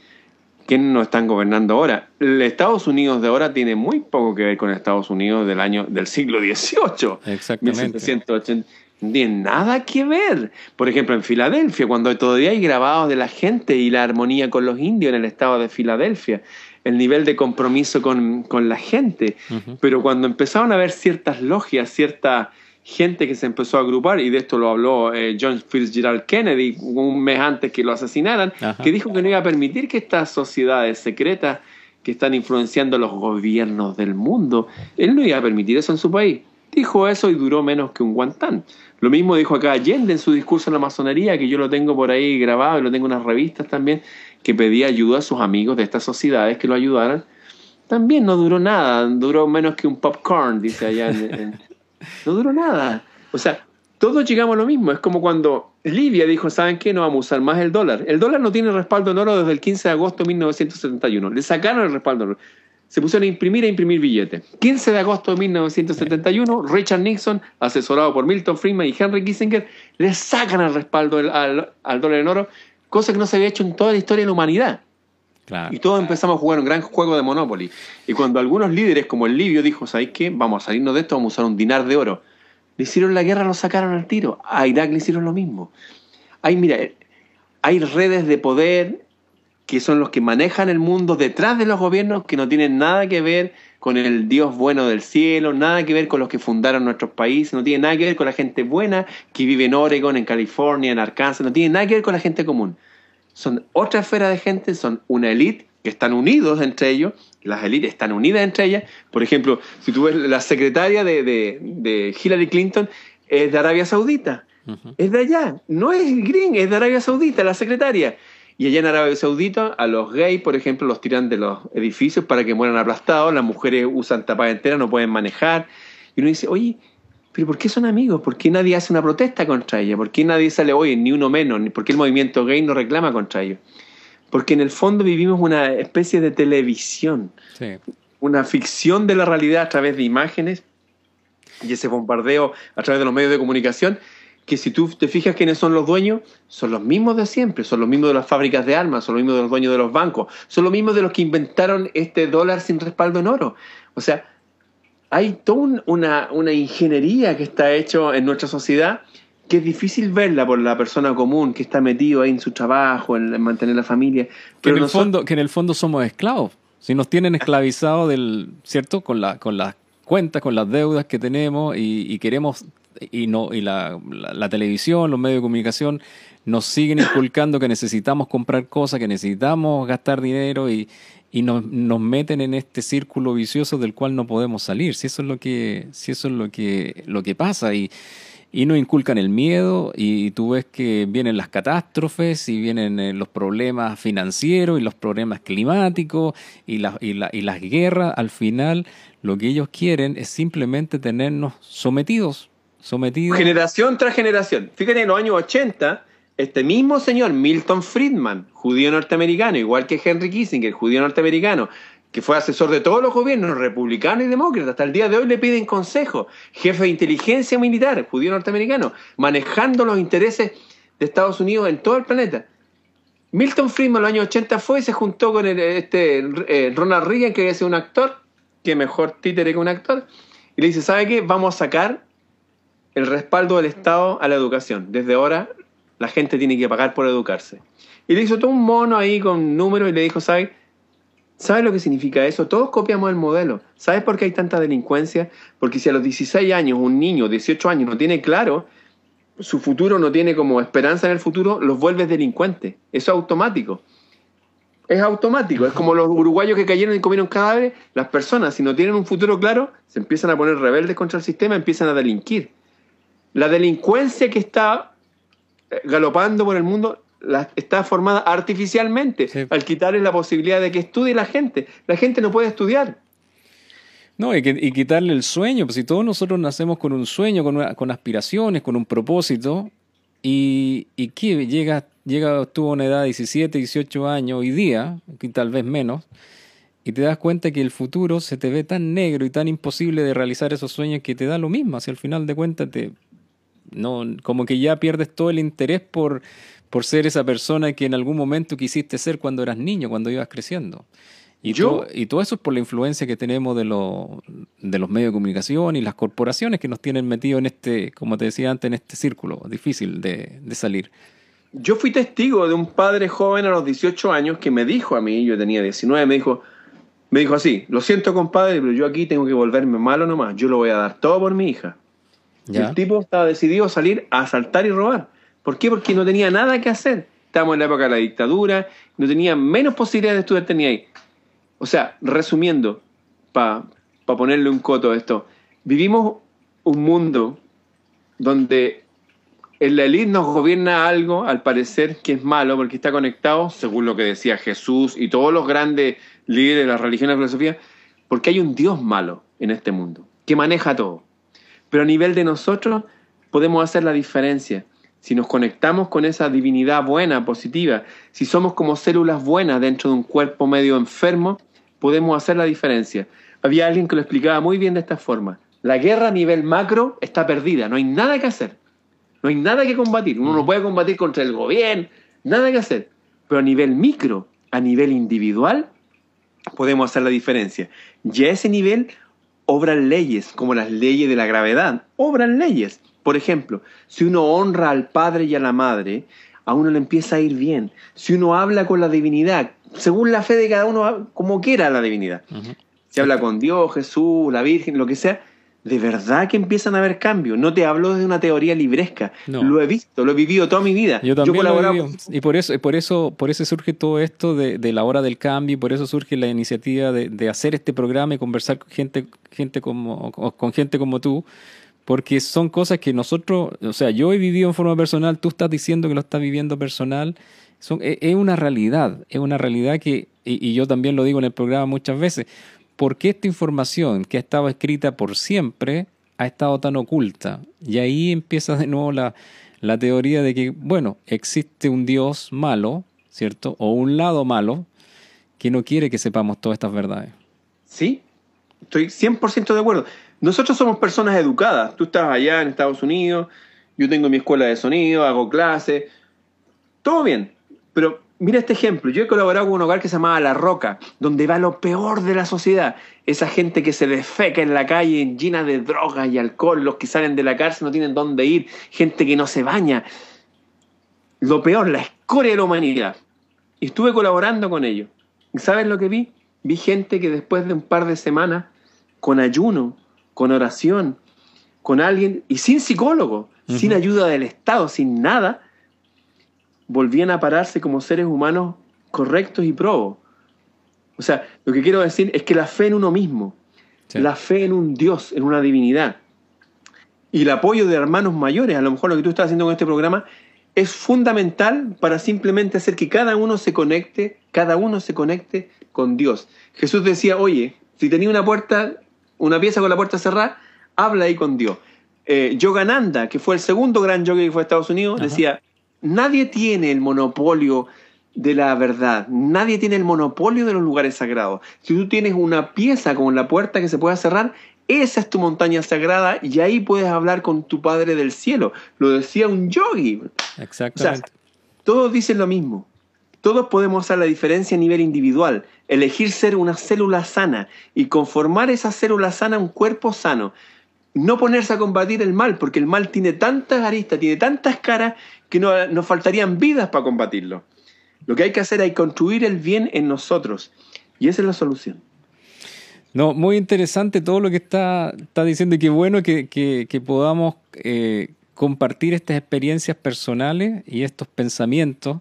[0.65, 2.09] ¿quiénes nos están gobernando ahora?
[2.19, 5.85] El Estados Unidos de ahora tiene muy poco que ver con Estados Unidos del año
[5.87, 7.31] del siglo XVIII.
[7.31, 7.83] Exactamente.
[7.83, 8.67] 1780
[9.11, 10.51] tiene nada que ver.
[10.75, 14.65] Por ejemplo, en Filadelfia, cuando todavía hay grabados de la gente y la armonía con
[14.65, 16.41] los indios en el estado de Filadelfia,
[16.83, 19.37] el nivel de compromiso con, la gente.
[19.79, 22.51] Pero cuando empezaron a haber ciertas logias, cierta
[22.87, 26.77] gente que se empezó a agrupar, y de esto lo habló eh, John Fitzgerald Kennedy
[26.79, 30.29] un mes antes que lo asesinaran, que dijo que no iba a permitir que estas
[30.29, 31.59] sociedades secretas
[32.03, 34.67] que están influenciando los gobiernos del mundo,
[34.97, 36.41] él no iba a permitir eso en su país.
[36.71, 38.63] Dijo eso y duró menos que un guantán.
[38.99, 41.95] Lo mismo dijo acá Allende en su discurso en la masonería, que yo lo tengo
[41.95, 44.03] por ahí grabado y lo tengo en unas revistas también,
[44.43, 47.23] que pedía ayuda a sus amigos de estas sociedades que lo ayudaran.
[47.87, 51.11] También no duró nada, duró menos que un popcorn, dice allá.
[52.25, 53.03] no duró nada.
[53.31, 53.65] O sea,
[53.97, 54.91] todos llegamos a lo mismo.
[54.91, 56.93] Es como cuando Libia dijo, ¿saben qué?
[56.93, 58.03] No vamos a usar más el dólar.
[58.07, 61.29] El dólar no tiene respaldo en oro desde el 15 de agosto de 1971.
[61.29, 62.39] Le sacaron el respaldo en oro
[62.87, 64.43] se pusieron a imprimir e imprimir billetes.
[64.59, 70.13] 15 de agosto de 1971, Richard Nixon, asesorado por Milton Friedman y Henry Kissinger, le
[70.13, 72.47] sacan el respaldo al, dólar en oro,
[72.89, 74.81] cosa que no se había hecho en toda la historia de la humanidad.
[75.71, 77.69] Y todos empezamos a jugar un gran juego de Monopoly.
[78.07, 80.31] Y cuando algunos líderes, como el Libio, dijo, ¿sabéis qué?
[80.31, 82.23] Vamos a salirnos de esto, vamos a usar un dinar de oro.
[82.77, 84.39] le hicieron la guerra, lo sacaron al tiro.
[84.43, 85.71] A Irak le hicieron lo mismo.
[86.41, 86.77] Hay, mira,
[87.61, 89.05] hay redes de poder
[89.65, 93.07] que son los que manejan el mundo detrás de los gobiernos que no tienen nada
[93.07, 96.85] que ver con el Dios bueno del cielo, nada que ver con los que fundaron
[96.85, 100.17] nuestros países, no tiene nada que ver con la gente buena que vive en Oregon,
[100.17, 102.77] en California, en Arkansas, no tiene nada que ver con la gente común.
[103.35, 107.11] Son otra esfera de gente, son una élite que están unidos entre ellos,
[107.43, 108.83] las élites están unidas entre ellas.
[109.11, 112.89] Por ejemplo, si tú ves la secretaria de, de, Hillary Clinton
[113.27, 114.45] es de Arabia Saudita,
[114.97, 118.17] es de allá, no es green, es de Arabia Saudita, la secretaria.
[118.57, 122.23] Y allá en Arabia Saudita a los gays, por ejemplo, los tiran de los edificios
[122.23, 125.67] para que mueran aplastados, las mujeres usan tapada entera, no pueden manejar.
[126.15, 126.77] Y uno dice, oye,
[127.35, 128.21] pero ¿por qué son amigos?
[128.21, 129.97] ¿Por qué nadie hace una protesta contra ella?
[129.97, 131.59] ¿Por qué nadie sale, oye, ni uno menos?
[131.71, 133.59] ¿Por qué el movimiento gay no reclama contra ellos?
[134.29, 137.33] Porque en el fondo vivimos una especie de televisión,
[138.21, 140.63] una ficción de la realidad a través de imágenes
[141.61, 143.99] y ese bombardeo a través de los medios de comunicación
[144.45, 147.81] que si tú te fijas quiénes son los dueños, son los mismos de siempre, son
[147.81, 149.91] los mismos de las fábricas de armas, son los mismos de los dueños de los
[149.91, 153.55] bancos, son los mismos de los que inventaron este dólar sin respaldo en oro.
[153.95, 154.23] O sea,
[155.15, 158.99] hay toda una, una ingeniería que está hecho en nuestra sociedad
[159.47, 163.15] que es difícil verla por la persona común que está metido ahí en su trabajo,
[163.15, 164.27] en mantener la familia.
[164.59, 166.51] Pero que, en el fondo, que en el fondo somos esclavos.
[166.79, 169.01] Si nos tienen esclavizados del, ¿cierto?
[169.01, 172.65] Con, la, con las cuentas, con las deudas que tenemos y, y queremos
[173.11, 176.01] y no y la, la, televisión, los medios de comunicación
[176.45, 180.89] nos siguen inculcando que necesitamos comprar cosas, que necesitamos gastar dinero y,
[181.35, 184.95] y nos, nos, meten en este círculo vicioso del cual no podemos salir.
[184.95, 187.91] Si eso es lo que, si eso es lo que, lo que pasa y,
[188.53, 193.11] y nos inculcan el miedo y tú ves que vienen las catástrofes y vienen eh,
[193.11, 198.13] los problemas financieros y los problemas climáticos y, la, y, la, y las guerras.
[198.15, 198.87] Al final
[199.21, 202.49] lo que ellos quieren es simplemente tenernos sometidos
[203.35, 204.71] Generación tras generación.
[204.73, 206.05] Fíjate, en los años 80,
[206.37, 211.69] este mismo señor, Milton Friedman, judío norteamericano, igual que Henry Kissinger, judío norteamericano,
[212.11, 215.27] que fue asesor de todos los gobiernos, republicanos y demócratas, hasta el día de hoy
[215.27, 220.51] le piden consejo, jefe de inteligencia militar, judío norteamericano, manejando los intereses
[220.99, 222.45] de Estados Unidos en todo el planeta.
[223.31, 227.33] Milton Friedman en los años 80 fue y se juntó con este eh, Ronald Reagan,
[227.33, 228.21] que es un actor,
[228.63, 230.07] que mejor títere que un actor,
[230.55, 231.21] y le dice, ¿sabe qué?
[231.21, 232.05] Vamos a sacar
[232.93, 234.93] el respaldo del Estado a la educación.
[234.93, 235.49] Desde ahora
[235.99, 237.61] la gente tiene que pagar por educarse.
[238.07, 240.49] Y le hizo todo un mono ahí con números y le dijo, ¿sabes?
[241.37, 242.47] ¿Sabes lo que significa eso?
[242.47, 243.61] Todos copiamos el modelo.
[243.75, 245.29] ¿Sabes por qué hay tanta delincuencia?
[245.59, 248.67] Porque si a los 16 años un niño, 18 años, no tiene claro,
[249.39, 252.75] su futuro no tiene como esperanza en el futuro, los vuelves delincuentes.
[252.91, 253.81] Eso es automático.
[254.87, 255.65] Es automático.
[255.65, 257.73] Es como los uruguayos que cayeron y comieron cadáveres.
[257.93, 261.25] Las personas, si no tienen un futuro claro, se empiezan a poner rebeldes contra el
[261.25, 262.51] sistema, empiezan a delinquir.
[263.33, 264.94] La delincuencia que está
[265.83, 267.01] galopando por el mundo
[267.55, 271.67] está formada artificialmente al quitarle la posibilidad de que estudie la gente.
[271.87, 272.99] La gente no puede estudiar.
[274.17, 278.61] No, y, quitarle el sueño, pues si todos nosotros nacemos con un sueño, con, aspiraciones,
[278.61, 279.69] con un propósito,
[280.23, 284.99] y, y que llega, llega tú a una edad de 17, 18 años hoy día,
[285.21, 286.07] y tal vez menos,
[286.85, 290.03] y te das cuenta que el futuro se te ve tan negro y tan imposible
[290.03, 292.91] de realizar esos sueños que te da lo mismo, hacia el final de cuentas te,
[293.71, 296.21] no, como que ya pierdes todo el interés por,
[296.69, 300.27] por ser esa persona que en algún momento quisiste ser cuando eras niño, cuando ibas
[300.27, 300.85] creciendo.
[301.41, 305.09] Y, todo, y todo eso es por la influencia que tenemos de, de los medios
[305.09, 308.67] de comunicación y las corporaciones que nos tienen metido en este, como te decía antes,
[308.67, 310.89] en este círculo difícil de, de salir.
[311.51, 315.01] Yo fui testigo de un padre joven a los 18 años que me dijo a
[315.01, 316.41] mí, yo tenía 19, me dijo,
[317.11, 320.47] me dijo así, lo siento compadre, pero yo aquí tengo que volverme malo nomás, yo
[320.47, 321.77] lo voy a dar todo por mi hija.
[322.51, 325.09] El tipo estaba decidido a salir a asaltar y robar.
[325.43, 325.69] ¿Por qué?
[325.69, 327.07] Porque no tenía nada que hacer.
[327.27, 328.67] Estábamos en la época de la dictadura,
[328.97, 330.85] no tenía menos posibilidades de estudiar tenía ahí.
[331.57, 332.81] O sea, resumiendo,
[333.31, 333.65] para
[334.05, 335.27] ponerle un coto a esto,
[335.63, 336.17] vivimos
[336.63, 337.37] un mundo
[338.17, 338.85] donde
[339.59, 343.95] la élite nos gobierna algo, al parecer, que es malo, porque está conectado, según lo
[343.95, 347.57] que decía Jesús y todos los grandes líderes de la religión y la filosofía,
[348.07, 351.03] porque hay un Dios malo en este mundo, que maneja todo.
[351.75, 352.83] Pero a nivel de nosotros
[353.31, 354.63] podemos hacer la diferencia.
[355.01, 359.97] Si nos conectamos con esa divinidad buena, positiva, si somos como células buenas dentro de
[359.97, 361.37] un cuerpo medio enfermo,
[361.79, 363.09] podemos hacer la diferencia.
[363.41, 365.37] Había alguien que lo explicaba muy bien de esta forma.
[365.63, 368.57] La guerra a nivel macro está perdida, no hay nada que hacer.
[369.21, 370.17] No hay nada que combatir.
[370.17, 371.89] Uno no puede combatir contra el gobierno,
[372.23, 372.89] nada que hacer.
[373.27, 375.67] Pero a nivel micro, a nivel individual,
[376.55, 377.69] podemos hacer la diferencia.
[378.01, 378.87] Y a ese nivel
[379.45, 382.79] obran leyes, como las leyes de la gravedad, obran leyes.
[383.03, 386.05] Por ejemplo, si uno honra al padre y a la madre,
[386.45, 387.71] a uno le empieza a ir bien.
[387.93, 391.81] Si uno habla con la divinidad, según la fe de cada uno, como quiera la
[391.81, 392.23] divinidad.
[392.89, 395.21] Si habla con Dios, Jesús, la Virgen, lo que sea,
[395.65, 397.39] de verdad que empiezan a haber cambios.
[397.39, 399.11] No te hablo de una teoría libresca.
[399.25, 401.01] Lo he visto, lo he vivido toda mi vida.
[401.01, 401.89] Yo también lo he vivido.
[402.09, 405.55] Y por eso, por eso, por eso surge todo esto de, la hora del cambio,
[405.55, 409.59] y por eso surge la iniciativa de, hacer este programa y conversar con gente, gente
[409.59, 411.25] como, con gente como tú,
[411.83, 415.49] porque son cosas que nosotros, o sea, yo he vivido en forma personal, tú estás
[415.49, 417.15] diciendo que lo estás viviendo personal,
[417.59, 421.17] son, e, es, una realidad, es una realidad que, y, y yo también lo digo
[421.17, 422.27] en el programa muchas veces,
[422.75, 427.41] ¿por qué esta información que ha estado escrita por siempre ha estado tan oculta?
[427.65, 429.13] Y ahí empieza de nuevo la,
[429.61, 433.55] la teoría de que, bueno, existe un Dios malo, ¿cierto?
[433.59, 434.65] O un lado malo
[435.37, 437.09] que no quiere que sepamos todas estas verdades.
[437.65, 438.01] Sí,
[438.61, 439.85] estoy 100% de acuerdo.
[440.21, 441.75] Nosotros somos personas educadas.
[441.75, 443.27] Tú estás allá en Estados Unidos,
[443.77, 445.85] yo tengo mi escuela de sonido, hago clases,
[446.81, 447.33] todo bien.
[447.73, 450.79] Pero Mira este ejemplo, yo he colaborado con un hogar que se llamaba La Roca,
[450.99, 452.77] donde va lo peor de la sociedad.
[453.05, 456.87] Esa gente que se defeca en la calle llena de drogas y alcohol, los que
[456.87, 459.83] salen de la cárcel no tienen dónde ir, gente que no se baña.
[461.19, 462.95] Lo peor, la escoria de la humanidad.
[463.59, 464.87] Y estuve colaborando con ellos.
[465.33, 466.13] ¿Y sabes lo que vi?
[466.43, 468.45] Vi gente que después de un par de semanas,
[469.01, 469.75] con ayuno,
[470.13, 470.97] con oración,
[471.61, 475.41] con alguien, y sin psicólogo, sin ayuda del Estado, sin nada,
[476.67, 478.55] volvían a pararse como seres humanos
[478.91, 479.97] correctos y probos.
[480.97, 483.35] O sea, lo que quiero decir es que la fe en uno mismo,
[483.93, 485.97] la fe en un Dios, en una divinidad,
[487.11, 489.51] y el apoyo de hermanos mayores, a lo mejor lo que tú estás haciendo con
[489.53, 490.05] este programa,
[490.55, 495.97] es fundamental para simplemente hacer que cada uno se conecte, cada uno se conecte con
[495.97, 496.29] Dios.
[496.53, 498.73] Jesús decía, oye, si tenía una puerta,
[499.17, 500.39] una pieza con la puerta cerrada,
[500.77, 501.57] habla ahí con Dios.
[502.05, 505.41] Eh, Yogananda, que fue el segundo gran yogi que fue a Estados Unidos, decía,
[505.81, 507.67] Nadie tiene el monopolio
[508.15, 509.07] de la verdad.
[509.09, 511.41] Nadie tiene el monopolio de los lugares sagrados.
[511.61, 514.33] Si tú tienes una pieza con la puerta que se pueda cerrar,
[514.67, 518.53] esa es tu montaña sagrada y ahí puedes hablar con tu Padre del cielo.
[518.79, 520.01] Lo decía un yogi.
[520.37, 521.11] Exactamente.
[521.63, 522.65] todos dicen lo mismo.
[523.21, 528.51] Todos podemos hacer la diferencia a nivel individual, elegir ser una célula sana y conformar
[528.51, 530.31] esa célula sana a un cuerpo sano
[530.95, 534.95] no ponerse a combatir el mal, porque el mal tiene tantas aristas, tiene tantas caras,
[535.29, 537.43] que no, nos faltarían vidas para combatirlo.
[538.05, 540.51] Lo que hay que hacer es construir el bien en nosotros.
[540.99, 541.81] Y esa es la solución.
[542.93, 548.09] No, muy interesante todo lo que está, está diciendo y qué bueno que, podamos eh,
[548.33, 551.97] compartir estas experiencias personales y estos pensamientos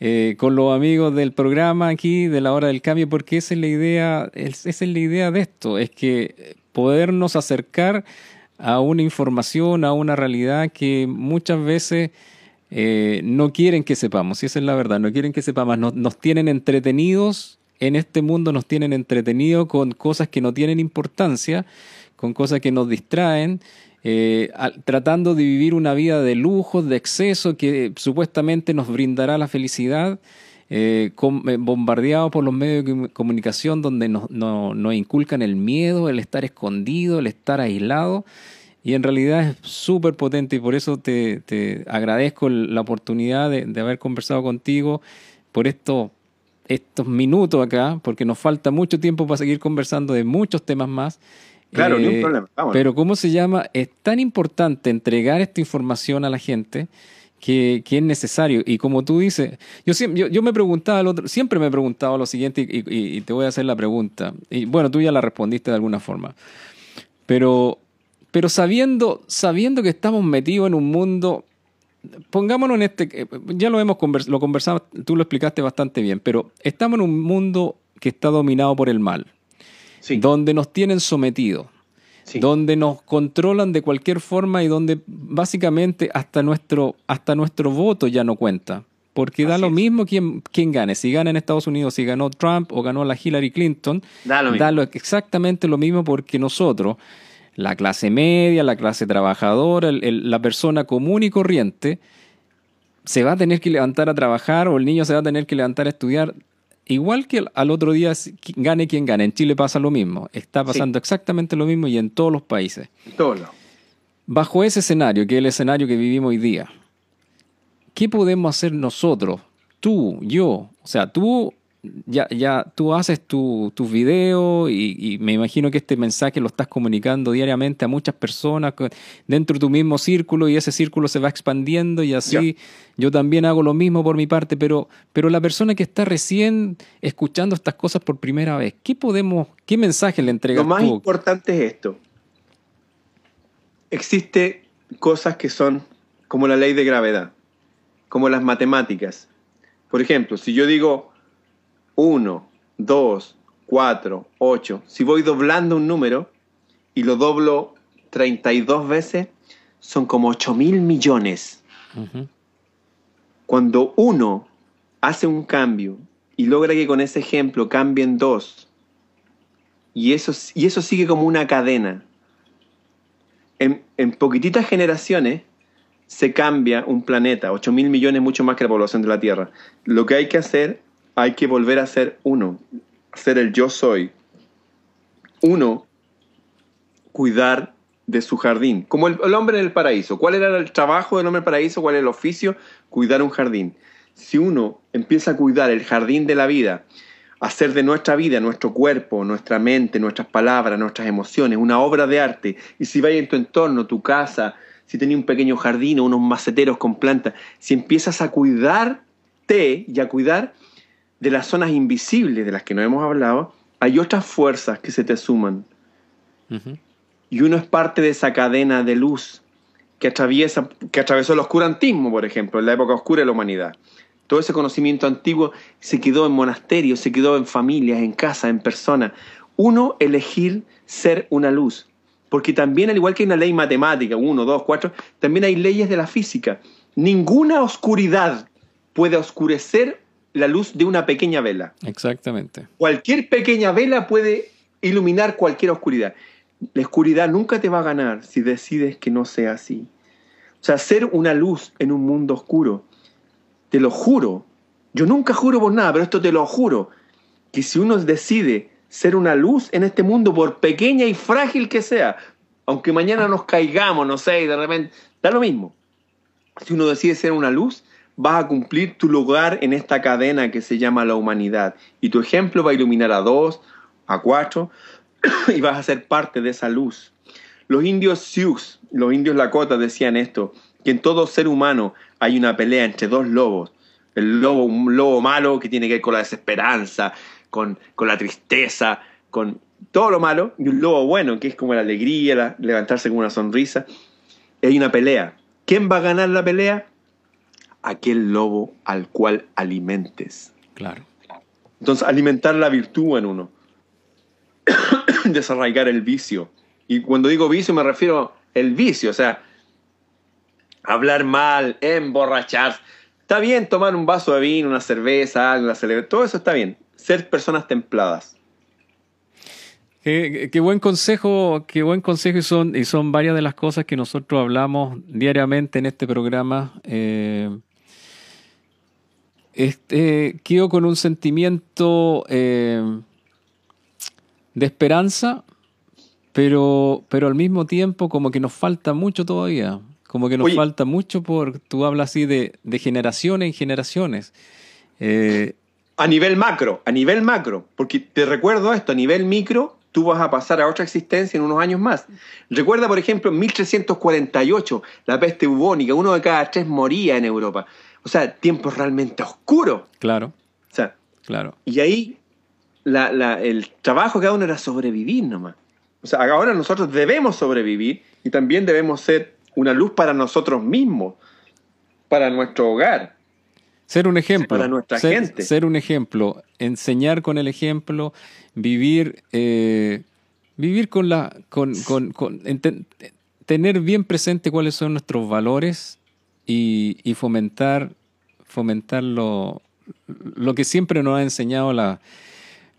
[0.00, 3.60] eh, con los amigos del programa aquí de la hora del cambio, porque esa es
[3.60, 8.04] la idea, esa es la idea de esto, es que podernos acercar
[8.58, 12.10] a una información, a una realidad que muchas veces
[12.70, 15.94] eh, no quieren que sepamos, y esa es la verdad, no quieren que sepamos, nos,
[15.94, 21.66] nos tienen entretenidos en este mundo, nos tienen entretenidos con cosas que no tienen importancia,
[22.16, 23.60] con cosas que nos distraen,
[24.08, 24.50] eh,
[24.84, 30.20] tratando de vivir una vida de lujo, de exceso, que supuestamente nos brindará la felicidad
[30.68, 36.44] eh, eh, bombardeados por los medios de comunicación donde nos, inculcan el miedo, el estar
[36.44, 38.24] escondido, el estar aislado.
[38.86, 41.42] Y en realidad es súper potente y por eso te,
[41.88, 45.02] agradezco la oportunidad de, haber conversado contigo
[45.50, 46.12] por estos,
[46.68, 51.18] estos minutos acá, porque nos falta mucho tiempo para seguir conversando de muchos temas más.
[51.72, 52.48] Claro, ni un eh, problema.
[52.72, 53.68] Pero ¿cómo se llama?
[53.72, 56.86] Es tan importante entregar esta información a la gente
[57.40, 58.62] que, es necesario.
[58.64, 62.16] Y como tú dices, yo, yo, yo me preguntaba, al otro, siempre me he preguntado
[62.18, 64.32] lo siguiente y, te voy a hacer la pregunta.
[64.48, 66.36] Y bueno, tú ya la respondiste de alguna forma.
[67.26, 67.80] Pero,
[68.36, 71.46] pero sabiendo, sabiendo que estamos metidos en un mundo,
[72.28, 76.50] pongámonos en este, ya lo hemos conversado, lo conversamos, tú lo explicaste bastante bien, pero
[76.60, 79.26] estamos en un mundo que está dominado por el mal,
[80.18, 81.68] donde nos tienen sometidos
[82.34, 88.22] donde nos controlan de cualquier forma y donde básicamente hasta nuestro, hasta nuestro voto ya
[88.22, 88.84] no cuenta.
[89.14, 90.94] Porque da lo mismo quién, quién, gane.
[90.94, 94.82] Si gana en Estados Unidos, si ganó Trump o ganó la Hillary Clinton, da, lo
[94.82, 96.98] exactamente lo mismo porque nosotros,
[97.56, 101.98] la clase media, la clase trabajadora, la persona común y corriente,
[103.04, 105.46] se va a tener que levantar a trabajar o el niño se va a tener
[105.46, 106.34] que levantar a estudiar
[106.84, 108.12] igual que al otro día,
[108.56, 110.28] gane quien gane, en Chile pasa lo mismo.
[110.32, 112.88] Está pasando exactamente lo mismo y en todos los países.
[113.16, 113.48] Todos.
[114.26, 116.68] Bajo ese escenario, que es el escenario que vivimos hoy día,
[117.94, 119.40] ¿qué podemos hacer nosotros?
[119.80, 121.52] Tú, yo, o sea, tú
[122.06, 126.68] ya, ya tú haces tus tu videos y, me imagino que este mensaje lo estás
[126.68, 128.74] comunicando diariamente a muchas personas
[129.26, 132.56] dentro de tu mismo círculo y ese círculo se va expandiendo y así
[132.96, 136.76] yo también hago lo mismo por mi parte, pero, pero la persona que está recién
[137.02, 141.52] escuchando estas cosas por primera vez, ¿qué podemos, qué mensaje le entregas Lo más importante
[141.54, 141.98] es esto.
[143.90, 144.64] Existe
[144.98, 145.82] cosas que son
[146.28, 147.32] como la ley de gravedad,
[148.08, 149.28] como las matemáticas.
[149.90, 151.12] Por ejemplo, si yo digo
[151.96, 153.36] 1, 2,
[153.66, 156.30] 4, 8, si voy doblando un número
[156.94, 157.74] y lo doblo
[158.10, 159.28] 32 veces,
[159.80, 161.62] son como 8 mil millones.
[163.46, 164.46] Cuando uno
[165.00, 165.96] hace un cambio
[166.36, 168.68] y logra que con ese ejemplo cambien dos,
[169.94, 172.04] y eso, y eso sigue como una cadena,
[173.58, 175.42] en, en poquititas generaciones
[176.06, 179.50] se cambia un planeta, 8 mil millones mucho más que la población de la Tierra.
[179.84, 180.80] Lo que hay que hacer,
[181.16, 182.58] hay que volver a ser uno,
[183.14, 184.12] ser el yo soy.
[185.40, 185.86] Uno,
[187.10, 187.74] cuidar
[188.06, 190.18] de su jardín, como el, hombre en el paraíso.
[190.18, 191.80] ¿Cuál era el trabajo del hombre en el paraíso?
[191.80, 192.54] ¿Cuál era el oficio?
[192.90, 193.74] Cuidar un jardín.
[194.14, 196.84] Si uno empieza a cuidar el jardín de la vida,
[197.40, 202.20] hacer de nuestra vida, nuestro cuerpo, nuestra mente, nuestras palabras, nuestras emociones, una obra de
[202.20, 204.54] arte, y si vaya en tu entorno, tu casa,
[204.84, 210.00] si tenías un pequeño jardín o unos maceteros con plantas, si empiezas a cuidarte y
[210.00, 210.52] a cuidar
[211.20, 215.04] de las zonas invisibles de las que no hemos hablado, hay otras fuerzas que se
[215.04, 215.64] te suman.
[217.30, 219.42] Y uno es parte de esa cadena de luz
[219.98, 223.74] que, atraviesa, que atravesó el oscurantismo, por ejemplo, en la época oscura de la humanidad.
[224.26, 228.58] Todo ese conocimiento antiguo se quedó en monasterios, se quedó en familias, en casa, en
[228.58, 229.12] personas.
[229.56, 231.88] Uno, elegir ser una luz.
[232.28, 235.88] Porque también, al igual que hay una ley matemática, uno, dos, cuatro, también hay leyes
[235.88, 236.60] de la física.
[236.96, 238.48] Ninguna oscuridad
[238.92, 240.00] puede oscurecer
[240.36, 241.74] la luz de una pequeña vela.
[241.86, 242.68] Exactamente.
[242.76, 244.50] Cualquier pequeña vela puede
[244.82, 246.14] iluminar cualquier oscuridad.
[246.74, 249.86] La oscuridad nunca te va a ganar si decides que no sea así.
[250.60, 252.84] O sea, ser una luz en un mundo oscuro,
[253.70, 254.44] te lo juro,
[254.92, 256.90] yo nunca juro por nada, pero esto te lo juro,
[257.50, 261.80] que si uno decide ser una luz en este mundo, por pequeña y frágil que
[261.80, 262.16] sea,
[262.66, 265.74] aunque mañana nos caigamos, no sé, y de repente, da lo mismo.
[266.64, 267.84] Si uno decide ser una luz,
[268.16, 271.74] vas a cumplir tu lugar en esta cadena que se llama la humanidad.
[272.00, 273.60] Y tu ejemplo va a iluminar a dos,
[274.06, 274.70] a cuatro,
[275.48, 277.12] y vas a ser parte de esa luz.
[277.68, 280.54] Los indios Sioux, los indios Lakota decían esto,
[280.84, 283.72] que en todo ser humano hay una pelea entre dos lobos.
[284.14, 287.12] El lobo, lobo malo que tiene que ver con la desesperanza,
[287.50, 289.00] con, la tristeza,
[289.30, 289.60] con
[289.90, 293.30] todo lo malo, y un lobo bueno, que es como la alegría, levantarse con una
[293.30, 293.84] sonrisa.
[294.62, 295.36] hay una pelea.
[295.66, 296.86] ¿Quién va a ganar la pelea?
[297.86, 300.52] Aquel lobo al cual alimentes.
[300.74, 301.02] Claro.
[301.80, 303.50] Entonces, alimentar la virtud en uno.
[305.24, 306.50] Desarraigar el vicio.
[306.88, 309.42] Y cuando digo vicio me refiero al vicio, o sea,
[310.82, 312.80] hablar mal, emborracharse.
[313.20, 315.72] Está bien tomar un vaso de vino, una cerveza, algo,
[316.08, 316.76] todo eso está bien
[317.06, 318.36] ser personas templadas.
[320.02, 323.96] Qué, buen consejo, qué buen consejo y son, y son varias de las cosas que
[323.96, 326.80] nosotros hablamos diariamente en este programa.
[326.84, 327.50] Eh,
[329.56, 333.00] este, quedo con un sentimiento eh,
[334.54, 335.44] de esperanza,
[336.32, 339.80] pero, pero al mismo tiempo como que nos falta mucho todavía.
[340.06, 344.34] Como que nos falta mucho por, tú hablas así de, de generaciones en generaciones.
[345.00, 345.54] Eh,
[345.96, 350.20] a nivel macro, a nivel macro, porque te recuerdo esto, a nivel micro, tú vas
[350.20, 352.04] a pasar a otra existencia en unos años más.
[352.50, 357.66] Recuerda, por ejemplo, en 1348, la peste bubónica, uno de cada tres moría en Europa.
[358.06, 359.82] O sea, tiempos realmente oscuros.
[359.98, 360.32] Claro.
[360.70, 360.94] O sea,
[361.24, 361.56] claro.
[361.64, 362.16] Y ahí
[362.84, 365.56] el trabajo que cada uno era sobrevivir nomás.
[366.02, 371.14] O sea, ahora nosotros debemos sobrevivir y también debemos ser una luz para nosotros mismos,
[372.08, 373.16] para nuestro hogar.
[373.86, 374.56] Ser un ejemplo.
[374.56, 375.42] Para nuestra gente.
[375.42, 376.44] Ser un ejemplo.
[376.60, 378.12] Enseñar con el ejemplo.
[378.54, 380.04] Vivir, eh,
[380.56, 381.36] vivir con la.
[381.48, 382.40] Con, con, con
[383.46, 385.98] tener bien presente cuáles son nuestros valores
[386.46, 387.92] y, y fomentar,
[388.44, 389.62] fomentar lo,
[390.06, 392.00] lo, que siempre nos ha enseñado la,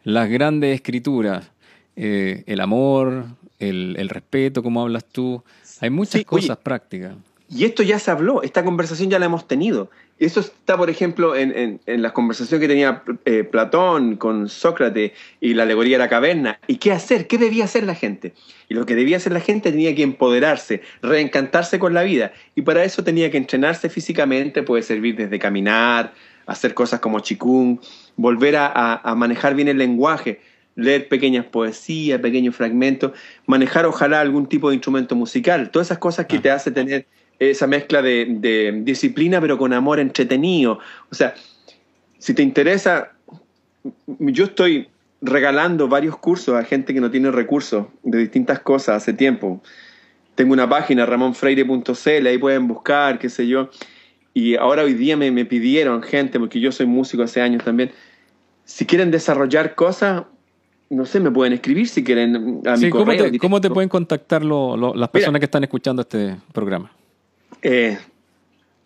[0.03, 1.49] las grandes escrituras.
[1.95, 3.25] Eh, el amor,
[3.59, 5.43] el, el, respeto, como hablas tú.
[5.81, 7.15] Hay muchas cosas prácticas.
[7.49, 9.89] Y esto ya se habló, esta conversación ya la hemos tenido.
[10.19, 15.53] Eso está, por ejemplo, en, en, la conversación que tenía eh, Platón con Sócrates y
[15.53, 16.59] la alegoría de la caverna.
[16.65, 17.27] ¿Y qué hacer?
[17.27, 18.33] ¿Qué debía hacer la gente?
[18.67, 22.33] Y lo que debía hacer la gente tenía que empoderarse, reencantarse con la vida.
[22.55, 26.13] Y para eso tenía que entrenarse físicamente, puede servir desde caminar,
[26.47, 27.77] hacer cosas como chikung,
[28.15, 30.41] volver a, manejar bien el lenguaje,
[30.75, 33.11] leer pequeñas poesías, pequeños fragmentos,
[33.45, 36.41] manejar ojalá algún tipo de instrumento musical, todas esas cosas que ah.
[36.41, 37.05] te hace tener
[37.39, 40.79] esa mezcla de, disciplina pero con amor entretenido.
[41.11, 41.33] O sea,
[42.17, 43.11] si te interesa,
[44.19, 44.87] yo estoy
[45.21, 49.61] regalando varios cursos a gente que no tiene recursos de distintas cosas hace tiempo.
[50.35, 53.69] Tengo una página, ramonfreire.cl, ahí pueden buscar, qué sé yo.
[54.33, 57.91] Y ahora hoy día me, pidieron gente, porque yo soy músico hace años también,
[58.65, 60.25] si quieren desarrollar cosas,
[60.89, 62.91] no sé, me pueden escribir si quieren a mi correo.
[62.91, 66.91] ¿cómo te, ¿Cómo te, pueden contactar las personas que están escuchando este programa?
[67.61, 67.97] Eh,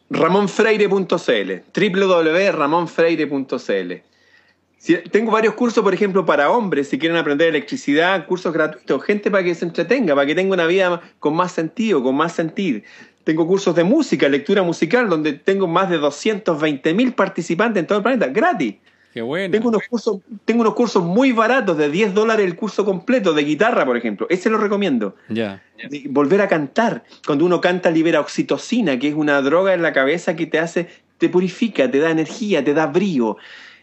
[0.09, 3.93] ramonfreire.cl, www.ramonfreire.cl.
[5.11, 9.43] tengo varios cursos, por ejemplo, para hombres, si quieren aprender electricidad, cursos gratuitos, gente para
[9.43, 12.84] que se entretenga, para que tenga una vida con más sentido, con más sentir.
[13.24, 17.99] Tengo cursos de música, lectura musical, donde tengo más de 220 mil participantes en todo
[17.99, 18.76] el planeta, gratis.
[19.14, 19.51] Qué bueno.
[19.51, 23.43] Tengo unos, cursos, tengo unos cursos muy baratos, de 10 dólares el curso completo, de
[23.43, 24.26] guitarra, por ejemplo.
[24.30, 25.16] Ese lo recomiendo.
[25.28, 25.62] Ya.
[26.09, 27.03] Volver a cantar.
[27.26, 30.88] Cuando uno canta libera oxitocina, que es una droga en la cabeza que te hace,
[31.18, 33.38] te purifica, te da energía, te da brío.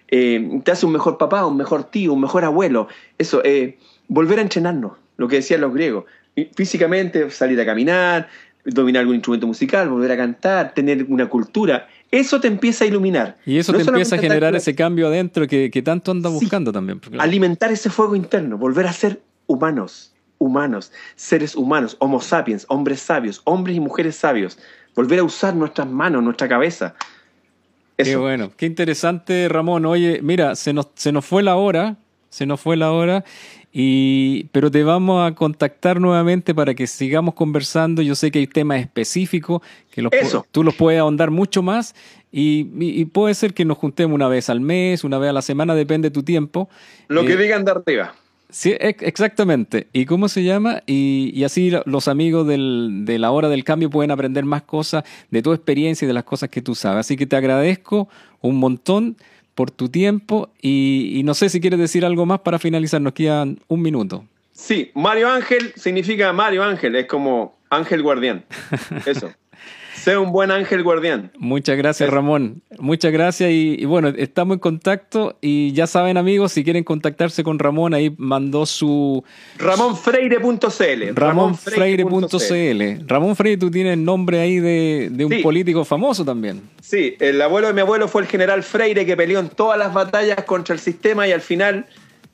[0.08, 2.88] Eh, te hace un mejor papá, un mejor tío, un mejor abuelo.
[3.18, 6.04] Eso, eh, volver a entrenarnos, lo que decían los griegos.
[6.54, 8.28] Físicamente, salir a caminar,
[8.64, 11.88] dominar algún instrumento musical, volver a cantar, tener una cultura.
[12.10, 13.36] Eso te empieza a iluminar.
[13.44, 17.00] Y eso te empieza a generar ese cambio adentro que, tanto anda buscando también.
[17.18, 23.42] Alimentar ese fuego interno, volver a ser humanos, humanos, seres humanos, homo sapiens, hombres sabios,
[23.44, 24.58] hombres y mujeres sabios.
[24.94, 26.94] Volver a usar nuestras manos, nuestra cabeza.
[27.96, 29.84] Qué bueno, qué interesante Ramón.
[29.84, 31.96] Oye, mira, se nos, se nos fue la hora,
[32.30, 33.24] se nos fue la hora
[33.72, 38.02] y, pero te vamos a contactar nuevamente para que sigamos conversando.
[38.02, 40.12] Yo sé que hay temas específicos que los,
[40.50, 41.94] tú los puedes ahondar mucho más
[42.30, 45.74] y, puede ser que nos juntemos una vez al mes, una vez a la semana,
[45.74, 46.68] depende de tu tiempo.
[47.08, 48.14] Lo que eh, digan de arriba.
[48.50, 49.88] Sí, exactamente.
[49.92, 50.82] ¿Y cómo se llama?
[50.86, 55.42] Y, así los amigos del, de la hora del cambio pueden aprender más cosas de
[55.42, 57.00] tu experiencia y de las cosas que tú sabes.
[57.00, 58.08] Así que te agradezco
[58.40, 59.16] un montón
[59.58, 63.58] por tu tiempo y, no sé si quieres decir algo más para finalizar, nos quedan
[63.66, 64.24] un minuto.
[64.52, 68.44] Sí, Mario Ángel significa Mario Ángel, es como ángel guardián.
[69.04, 69.32] Eso.
[70.08, 71.30] Sea un buen ángel guardián.
[71.36, 72.62] Muchas gracias, Ramón.
[72.78, 73.50] Muchas gracias.
[73.52, 75.36] Y, bueno, estamos en contacto.
[75.42, 79.22] Y ya saben, amigos, si quieren contactarse con Ramón, ahí mandó su.
[79.58, 81.14] RamónFreire.cl.
[81.14, 83.06] RamónFreire.cl.
[83.06, 86.62] Ramón Freire, tú tienes nombre ahí de, un político famoso también.
[86.80, 89.92] Sí, el abuelo de mi abuelo fue el general Freire que peleó en todas las
[89.92, 91.84] batallas contra el sistema y al final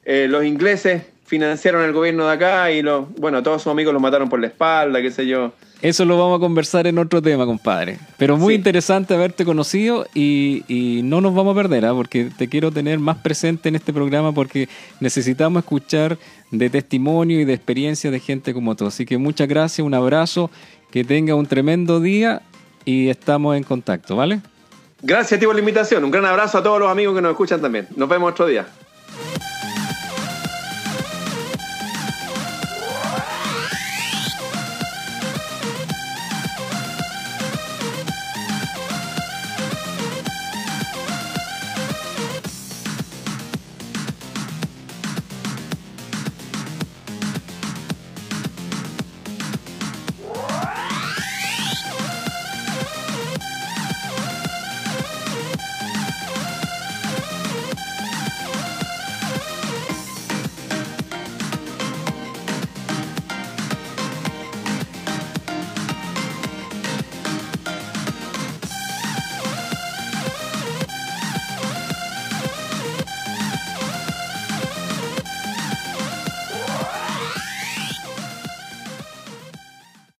[0.05, 4.01] eh, los ingleses financiaron el gobierno de acá y los, bueno, todos sus amigos los
[4.01, 5.53] mataron por la espalda, qué sé yo.
[5.85, 7.99] Eso lo vamos a conversar en otro tema, compadre.
[8.17, 11.93] Pero muy interesante haberte conocido y, no nos vamos a perder, ¿ah?
[11.93, 14.71] porque te quiero tener más presente en este programa porque
[15.01, 16.17] necesitamos escuchar
[16.51, 18.87] de testimonio y de experiencia de gente como tú.
[18.87, 20.51] Así que muchas gracias, un abrazo,
[20.91, 22.41] que tenga un tremendo día
[22.87, 24.41] y estamos en contacto, ¿vale?
[25.03, 26.03] Gracias a ti por la invitación.
[26.03, 27.89] Un gran abrazo a todos los amigos que nos escuchan también.
[27.95, 28.67] Nos vemos otro día.